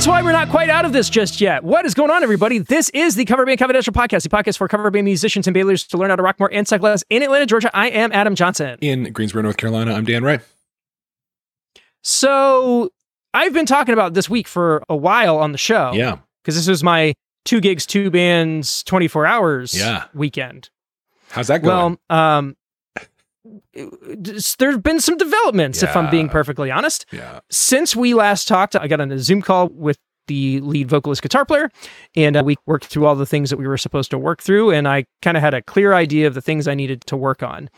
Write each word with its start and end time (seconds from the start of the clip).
That's 0.00 0.08
why 0.08 0.22
we're 0.22 0.32
not 0.32 0.48
quite 0.48 0.70
out 0.70 0.86
of 0.86 0.94
this 0.94 1.10
just 1.10 1.42
yet. 1.42 1.62
What 1.62 1.84
is 1.84 1.92
going 1.92 2.10
on, 2.10 2.22
everybody? 2.22 2.56
This 2.56 2.88
is 2.94 3.16
the 3.16 3.26
Cover 3.26 3.44
Band 3.44 3.58
Confidential 3.58 3.92
Podcast, 3.92 4.22
the 4.22 4.30
podcast 4.30 4.56
for 4.56 4.66
cover 4.66 4.90
band 4.90 5.04
musicians 5.04 5.46
and 5.46 5.52
bailers 5.52 5.86
to 5.88 5.98
learn 5.98 6.08
how 6.08 6.16
to 6.16 6.22
rock 6.22 6.40
more 6.40 6.50
and 6.50 6.66
cycle 6.66 6.88
less 6.88 7.04
in 7.10 7.22
Atlanta, 7.22 7.44
Georgia. 7.44 7.70
I 7.74 7.90
am 7.90 8.10
Adam 8.10 8.34
Johnson. 8.34 8.78
In 8.80 9.12
Greensboro, 9.12 9.42
North 9.42 9.58
Carolina, 9.58 9.92
I'm 9.92 10.06
Dan 10.06 10.24
Ray. 10.24 10.38
So 12.00 12.88
I've 13.34 13.52
been 13.52 13.66
talking 13.66 13.92
about 13.92 14.14
this 14.14 14.30
week 14.30 14.48
for 14.48 14.82
a 14.88 14.96
while 14.96 15.36
on 15.36 15.52
the 15.52 15.58
show. 15.58 15.92
Yeah. 15.92 16.16
Because 16.42 16.54
this 16.56 16.66
was 16.66 16.82
my 16.82 17.12
two 17.44 17.60
gigs, 17.60 17.84
two 17.84 18.10
bands, 18.10 18.82
24 18.84 19.26
hours 19.26 19.74
Yeah. 19.78 20.04
weekend. 20.14 20.70
How's 21.28 21.48
that 21.48 21.60
going? 21.62 21.98
Well, 22.08 22.18
um, 22.18 22.56
there 23.74 24.70
have 24.70 24.82
been 24.82 25.00
some 25.00 25.16
developments, 25.16 25.82
if 25.82 25.96
I'm 25.96 26.10
being 26.10 26.28
perfectly 26.28 26.70
honest. 26.70 27.06
yeah. 27.10 27.40
Since 27.50 27.96
we 27.96 28.14
last 28.14 28.46
talked, 28.46 28.76
I 28.76 28.86
got 28.86 29.00
on 29.00 29.10
a 29.10 29.18
Zoom 29.18 29.42
call 29.42 29.68
with 29.68 29.98
the 30.26 30.60
lead 30.60 30.88
vocalist 30.88 31.22
guitar 31.22 31.44
player, 31.44 31.70
and 32.14 32.36
uh, 32.36 32.42
we 32.44 32.56
worked 32.66 32.86
through 32.86 33.06
all 33.06 33.16
the 33.16 33.26
things 33.26 33.50
that 33.50 33.56
we 33.56 33.66
were 33.66 33.78
supposed 33.78 34.10
to 34.10 34.18
work 34.18 34.42
through. 34.42 34.70
And 34.70 34.86
I 34.86 35.06
kind 35.22 35.36
of 35.36 35.42
had 35.42 35.54
a 35.54 35.62
clear 35.62 35.92
idea 35.94 36.26
of 36.26 36.34
the 36.34 36.40
things 36.40 36.68
I 36.68 36.74
needed 36.74 37.04
to 37.06 37.16
work 37.16 37.42
on. 37.42 37.68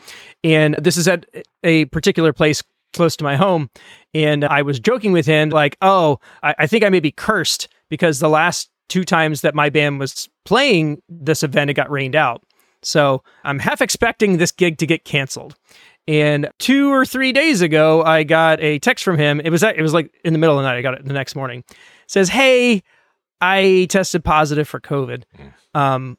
And 0.43 0.75
this 0.75 0.97
is 0.97 1.07
at 1.07 1.25
a 1.63 1.85
particular 1.85 2.31
place 2.31 2.61
close 2.93 3.15
to 3.17 3.23
my 3.23 3.35
home. 3.35 3.69
And 4.13 4.45
I 4.45 4.61
was 4.61 4.79
joking 4.79 5.13
with 5.13 5.25
him, 5.25 5.49
like, 5.49 5.77
oh, 5.81 6.19
I, 6.43 6.55
I 6.59 6.67
think 6.67 6.83
I 6.83 6.89
may 6.89 6.99
be 6.99 7.11
cursed 7.11 7.67
because 7.89 8.19
the 8.19 8.29
last 8.29 8.69
two 8.87 9.03
times 9.03 9.41
that 9.41 9.55
my 9.55 9.69
band 9.69 9.99
was 9.99 10.29
playing 10.45 11.01
this 11.09 11.41
event, 11.41 11.71
it 11.71 11.73
got 11.73 11.89
rained 11.89 12.15
out. 12.15 12.43
So 12.85 13.23
I'm 13.43 13.59
half 13.59 13.81
expecting 13.81 14.37
this 14.37 14.51
gig 14.51 14.77
to 14.79 14.85
get 14.85 15.05
canceled. 15.05 15.55
And 16.07 16.49
two 16.59 16.91
or 16.91 17.05
three 17.05 17.31
days 17.31 17.61
ago, 17.61 18.03
I 18.03 18.23
got 18.23 18.61
a 18.61 18.79
text 18.79 19.05
from 19.05 19.17
him. 19.17 19.39
It 19.39 19.49
was 19.49 19.63
it 19.63 19.81
was 19.81 19.93
like 19.93 20.13
in 20.25 20.33
the 20.33 20.39
middle 20.39 20.57
of 20.57 20.63
the 20.63 20.67
night. 20.67 20.77
I 20.77 20.81
got 20.81 20.95
it 20.95 21.05
the 21.05 21.13
next 21.13 21.35
morning. 21.35 21.63
It 21.69 21.77
says, 22.07 22.27
"Hey, 22.27 22.83
I 23.39 23.87
tested 23.89 24.23
positive 24.23 24.67
for 24.67 24.81
COVID. 24.81 25.23
Um, 25.73 26.17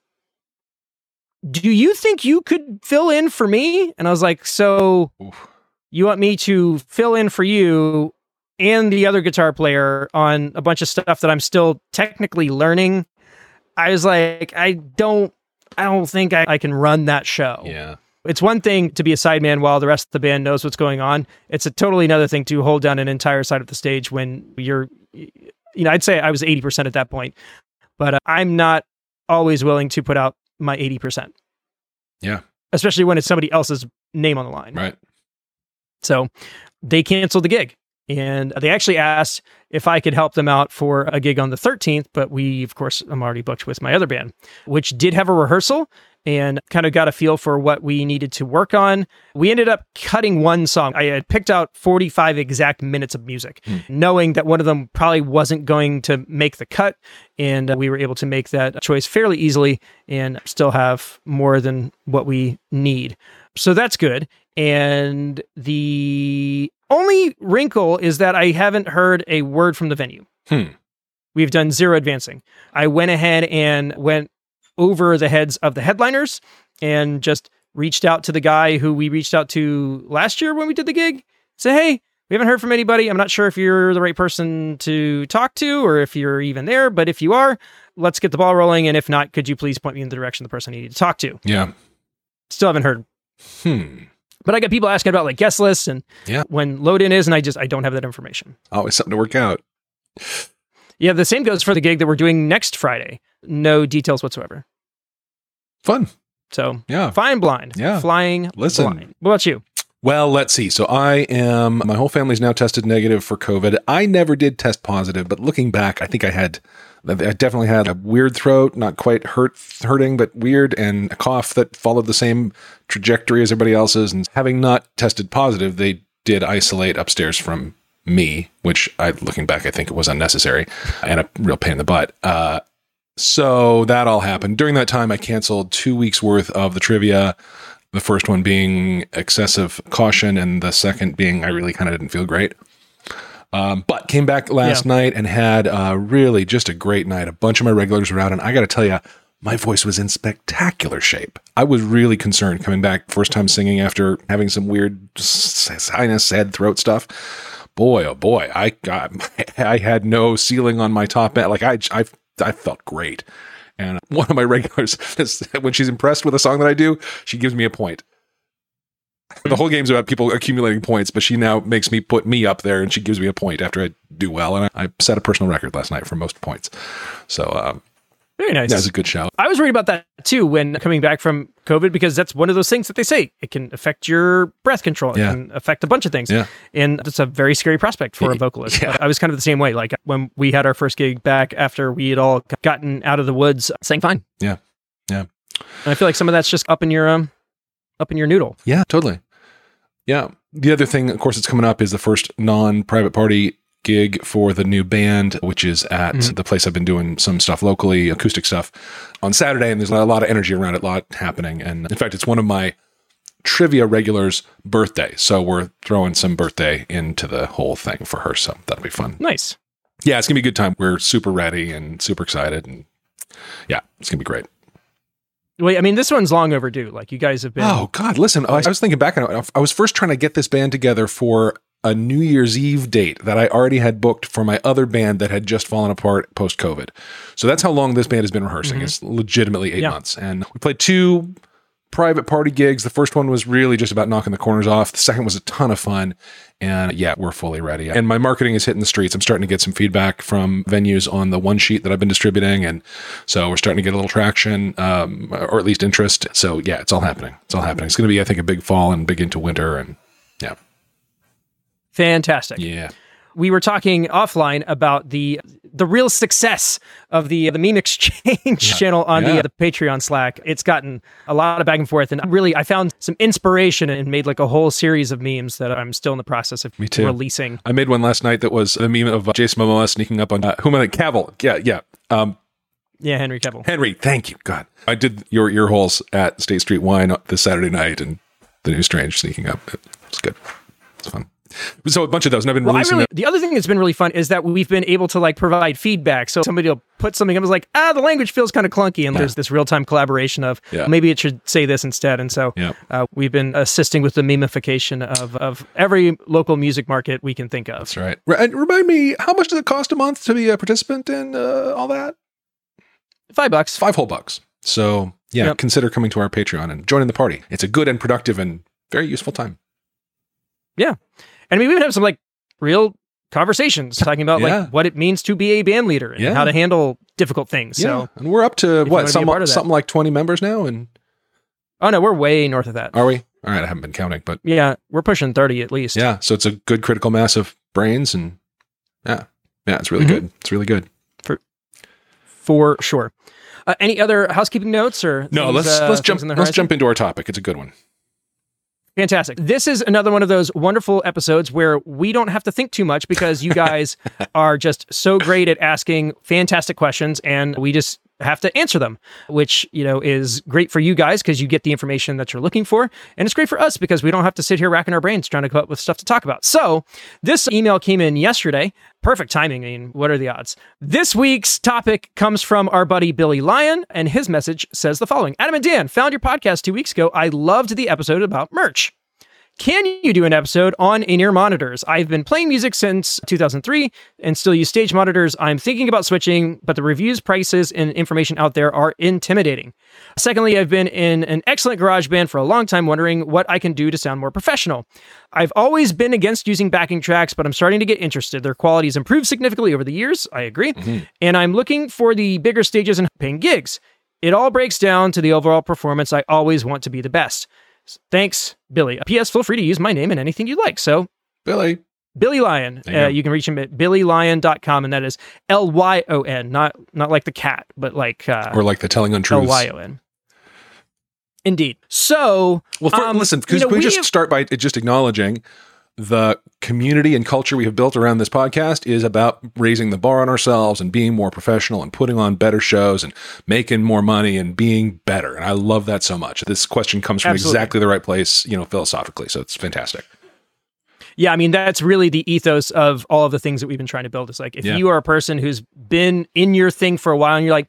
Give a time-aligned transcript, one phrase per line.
[1.49, 5.49] do you think you could fill in for me?" And I was like, "So Oof.
[5.91, 8.15] you want me to fill in for you
[8.59, 13.05] and the other guitar player on a bunch of stuff that I'm still technically learning?"
[13.77, 15.35] I was like, "I don't."
[15.79, 17.63] I don't think I, I can run that show.
[17.65, 17.97] Yeah.
[18.25, 20.77] It's one thing to be a sideman while the rest of the band knows what's
[20.77, 21.27] going on.
[21.51, 24.51] It's a totally another thing to hold down an entire side of the stage when
[24.57, 25.29] you're, you
[25.77, 27.35] know, I'd say I was 80% at that point,
[27.99, 28.85] but uh, I'm not
[29.29, 31.33] always willing to put out my 80%,
[32.23, 32.41] Yeah.
[32.73, 34.75] especially when it's somebody else's name on the line.
[34.75, 34.95] Right.
[36.03, 36.29] So
[36.83, 37.75] they canceled the gig
[38.09, 41.57] and they actually asked if I could help them out for a gig on the
[41.57, 42.07] 13th.
[42.13, 44.33] But we, of course, I'm already booked with my other band,
[44.67, 45.91] which did have a rehearsal
[46.27, 49.07] and kind of got a feel for what we needed to work on.
[49.35, 50.95] We ended up cutting one song.
[50.95, 55.21] I had picked out 45 exact minutes of music, knowing that one of them probably
[55.21, 56.97] wasn't going to make the cut.
[57.39, 61.61] And uh, we were able to make that choice fairly easily and still have more
[61.61, 63.17] than what we need.
[63.57, 64.27] So that's good.
[64.57, 70.25] And the only wrinkle is that I haven't heard a word from the venue.
[70.49, 70.65] Hmm.
[71.35, 72.43] We've done zero advancing.
[72.73, 74.31] I went ahead and went
[74.79, 76.41] over the heads of the headliners
[76.81, 80.67] and just reached out to the guy who we reached out to last year when
[80.69, 81.25] we did the gig.
[81.59, 82.01] Say, hey,
[82.31, 83.09] we haven't heard from anybody.
[83.09, 86.65] I'm not sure if you're the right person to talk to or if you're even
[86.65, 87.59] there, but if you are,
[87.97, 88.89] let's get the ball rolling.
[88.89, 90.79] And if not, could you please point me in the direction of the person I
[90.79, 91.39] need to talk to?
[91.45, 91.73] Yeah.
[92.51, 93.05] Still haven't heard
[93.63, 94.05] Hmm.
[94.45, 96.45] But I got people asking about like guest lists and Yeah.
[96.49, 98.57] when load in is, and I just I don't have that information.
[98.73, 99.61] Oh, Always something to work out.
[100.99, 103.21] Yeah, the same goes for the gig that we're doing next Friday.
[103.43, 104.65] No details whatsoever.
[105.83, 106.09] Fun.
[106.53, 107.11] So Yeah.
[107.11, 107.73] flying blind.
[107.77, 108.01] Yeah.
[108.01, 108.85] Flying Listen.
[108.93, 109.15] blind.
[109.21, 109.63] What about you?
[110.03, 110.69] Well, let's see.
[110.69, 113.79] So I am, my whole family's now tested negative for COVID.
[113.89, 116.61] I never did test positive, but looking back, I think I had,
[117.07, 121.55] I definitely had a weird throat, not quite hurt, hurting, but weird, and a cough
[121.55, 122.53] that followed the same
[122.89, 124.13] trajectory as everybody else's.
[124.13, 127.75] And having not tested positive, they did isolate upstairs from
[128.07, 130.67] me, which I, looking back, I think it was unnecessary
[131.03, 132.15] and a real pain in the butt.
[132.23, 132.61] Uh,
[133.17, 134.59] so that all happened.
[134.59, 137.37] During that time, I canceled two weeks worth of the trivia.
[137.93, 142.11] The first one being excessive caution, and the second being I really kind of didn't
[142.11, 142.55] feel great.
[143.55, 144.89] Um, but came back last Yeah.
[144.95, 147.29] night and had uh, really just a great night.
[147.29, 148.99] A bunch of my regulars were out, and I got to tell you,
[149.41, 151.39] my voice was in spectacular shape.
[151.57, 156.53] I was really concerned coming back, first time singing after having some weird sinus, sad
[156.53, 157.07] throat stuff.
[157.77, 159.13] Boy, oh boy, I got,
[159.59, 161.51] I had no ceiling on my top end.
[161.51, 162.05] Like I, I,
[162.41, 163.23] I felt great.
[163.79, 164.95] And one of my regulars,
[165.61, 168.03] when she's impressed with a song that I do, she gives me a point.
[169.45, 172.63] The whole game's about people accumulating points, but she now makes me put me up
[172.63, 174.57] there, and she gives me a point after I do well.
[174.57, 176.71] And I, I set a personal record last night for most points.
[177.27, 177.83] So um,
[178.39, 178.71] Very nice.
[178.71, 179.29] that was a good show.
[179.39, 182.55] I was worried about that too when coming back from COVID because that's one of
[182.55, 185.13] those things that they say it can affect your breath control.
[185.15, 185.31] It Yeah.
[185.33, 186.31] can affect a bunch of things.
[186.31, 186.47] Yeah.
[186.73, 188.81] And that's a very scary prospect for a vocalist.
[188.83, 188.97] yeah.
[189.01, 189.75] I was kind of the same way.
[189.75, 193.27] Like when we had our first gig back after we had all gotten out of
[193.27, 194.25] the woods, sang fine.
[194.41, 194.57] Yeah.
[195.11, 195.25] Yeah.
[195.85, 197.31] And I feel like some of that's just up in your um
[198.01, 198.57] up in your noodle.
[198.65, 199.21] Yeah, totally.
[200.07, 200.29] Yeah.
[200.53, 204.53] The other thing, of course, that's coming up is the first non-private party gig for
[204.53, 206.37] the new band, which is at Mhm.
[206.37, 208.73] the place I've been doing some stuff locally, acoustic stuff
[209.23, 209.71] on Saturday.
[209.71, 211.61] And there's a lot of energy around it, a lot happening.
[211.61, 212.75] And in fact, it's one of my
[213.43, 215.13] trivia regulars' birthday.
[215.17, 218.35] So we're throwing some birthday into the whole thing for her.
[218.35, 219.17] So that'll be fun.
[219.19, 219.59] Nice.
[220.03, 220.75] Yeah, it's gonna be a good time.
[220.79, 222.67] We're super ready and super excited.
[222.67, 222.85] And
[223.69, 224.47] yeah, it's gonna be great.
[225.59, 226.91] Well, I mean, this one's long overdue.
[226.91, 227.65] Like you guys have been.
[227.65, 228.19] Oh God!
[228.19, 229.17] Listen, I I was thinking back.
[229.17, 231.55] I was first trying to get this band together for
[231.85, 235.31] a New Year's Eve date that I already had booked for my other band that
[235.31, 236.89] had just fallen apart post COVID.
[237.37, 238.77] So that's how long this band has been rehearsing.
[238.79, 238.85] Mm-hmm.
[238.85, 239.91] It's legitimately eight Yeah.
[239.91, 240.17] months.
[240.17, 241.35] And we played two
[241.95, 242.83] private party gigs.
[242.83, 244.91] The first one was really just about knocking the corners off.
[244.91, 246.17] The second was a ton of fun.
[246.61, 247.89] And yeah, we're fully ready.
[247.89, 249.15] And my marketing is hitting the streets.
[249.15, 252.09] I'm starting to get some feedback from venues on the one sheet that I've been
[252.09, 252.65] distributing.
[252.65, 252.83] And
[253.27, 256.27] so we're starting to get a little traction, um, or at least interest.
[256.33, 257.37] So yeah, it's all happening.
[257.45, 257.87] It's all happening.
[257.87, 259.79] It's going to be, I think, a big fall and big into winter.
[259.79, 259.95] And
[260.43, 260.57] yeah,
[261.93, 262.59] Fantastic.
[262.59, 262.91] yeah.
[263.37, 265.41] We were talking offline about the
[265.73, 266.79] the real success
[267.11, 269.37] of the the meme exchange channel on Yeah.
[269.37, 270.41] the the Patreon Slack.
[270.45, 274.09] It's gotten a lot of back and forth, and really, I found some inspiration and
[274.09, 276.87] made like a whole series of memes that I'm still in the process of Me
[276.89, 277.05] too.
[277.07, 277.59] releasing.
[277.67, 280.33] I made one last night that was a meme of uh, Jason Momoa sneaking up
[280.33, 280.87] on uh, whom am I?
[280.87, 281.35] Cavill.
[281.43, 281.81] Yeah, yeah.
[282.11, 282.37] Um,
[283.01, 283.67] Yeah, Henry Cavill.
[283.67, 284.37] Henry, thank you.
[284.45, 288.19] God, I did your ear holes at State Street Wine this Saturday night, and
[288.63, 289.59] the new Strange sneaking up.
[289.75, 290.37] It was good.
[291.01, 291.27] It's fun.
[291.87, 293.17] So a bunch of those, and I've been Well, releasing really, them.
[293.17, 295.79] the other thing that's been really fun is that we've been able to like provide
[295.79, 296.29] feedback.
[296.31, 298.73] So somebody will put something up, and it's like, ah, the language feels kind of
[298.73, 300.87] clunky, and there's this real time collaboration of Yeah.
[300.87, 302.21] maybe it should say this instead.
[302.21, 302.73] And so Yeah.
[302.91, 307.49] uh, we've been assisting with the memification of of every local music market we can
[307.49, 307.79] think of.
[307.79, 308.19] That's right.
[308.39, 311.35] And remind me, how much does it cost a month to be a participant in
[311.37, 312.15] uh, all that?
[313.33, 313.77] Five bucks.
[313.77, 314.41] Five whole bucks.
[314.63, 315.59] So yeah, Yep.
[315.59, 317.43] consider coming to our Patreon and joining the party.
[317.51, 318.61] It's a good and productive and
[318.93, 319.59] very useful time.
[321.55, 322.19] And we even have some like
[322.61, 322.97] real
[323.31, 324.59] conversations talking about Yeah.
[324.63, 326.35] like what it means to be a band leader and Yeah.
[326.35, 327.79] how to handle difficult things.
[327.79, 330.89] Yeah, So, and we're up to what some, something like twenty members now, and
[331.81, 332.91] oh no, we're way north of that.
[332.95, 333.23] are we?
[333.47, 335.95] All right, I haven't been counting, but Yeah, we're pushing 30 at least.
[335.95, 338.39] yeah, so it's a good critical mass of brains, and
[339.07, 339.25] yeah,
[339.65, 340.09] yeah, it's really Mhm.
[340.09, 340.31] good.
[340.41, 340.89] It's really good.
[341.23, 341.41] For
[342.25, 343.13] for sure.
[343.67, 346.85] Uh, any other housekeeping notes or No, things, let's uh, let's jump let's jump into
[346.85, 347.29] our topic.
[347.29, 347.73] It's a good one.
[348.97, 349.39] Fantastic.
[349.41, 352.85] This is another one of those wonderful episodes where we don't have to think too
[352.85, 353.97] much because you guys
[354.35, 358.99] are just so great at asking fantastic questions and we just have to answer them,
[359.29, 362.43] which, you know, is great for you guys because you get the information that you're
[362.43, 362.91] looking for.
[363.17, 365.29] And it's great for us because we don't have to sit here racking our brains
[365.29, 366.45] trying to come up with stuff to talk about.
[366.45, 366.85] So
[367.23, 368.73] this email came in yesterday.
[369.03, 369.65] Perfect timing.
[369.65, 370.57] I mean, what are the odds?
[370.81, 375.37] This week's topic comes from our buddy Billy Lyon, and his message says the following
[375.39, 377.11] Adam and Dan found your podcast two weeks ago.
[377.13, 378.93] I loved the episode about merch.
[379.59, 381.85] Can you do an episode on in ear monitors?
[381.85, 385.37] I've been playing music since 2003 and still use stage monitors.
[385.39, 389.73] I'm thinking about switching, but the reviews, prices, and information out there are intimidating.
[390.19, 393.61] Secondly, I've been in an excellent garage band for a long time, wondering what I
[393.61, 394.87] can do to sound more professional.
[395.33, 398.43] I've always been against using backing tracks, but I'm starting to get interested.
[398.43, 400.27] Their quality has improved significantly over the years.
[400.33, 400.73] I agree.
[400.73, 401.05] Mm-hmm.
[401.21, 403.79] And I'm looking for the bigger stages and paying gigs.
[404.21, 406.13] It all breaks down to the overall performance.
[406.13, 407.47] I always want to be the best.
[408.11, 408.99] Thanks, Billy.
[409.07, 409.31] P.S.
[409.31, 410.79] Feel free to use my name in anything you'd like.
[410.79, 411.07] So,
[411.45, 411.79] Billy,
[412.17, 416.23] Billy you Uh, you can reach him at billylyon.com, and that is L Y O
[416.23, 419.49] N, not not like the cat, but like uh, or like the telling L untruths.
[419.49, 420.01] Y O N.
[421.45, 421.77] Indeed.
[421.89, 425.43] So, Well, for, Um, listen, you know, we, we just have- start by just acknowledging
[425.97, 430.23] the community and culture we have built around this podcast is about raising the bar
[430.23, 433.13] on ourselves and being more professional and putting on better shows and
[433.47, 435.37] making more money and being better.
[435.37, 436.41] And I love that so much.
[436.47, 437.59] This question comes from Absolutely.
[437.59, 439.29] exactly the right place, you know, philosophically.
[439.29, 440.05] So it's fantastic.
[441.17, 443.87] yeah, I mean, that's really the ethos of all of the things that we've been
[443.87, 444.31] trying to build.
[444.31, 444.77] Is like if Yeah.
[444.77, 447.69] you are a person who's been in your thing for a while and you're like,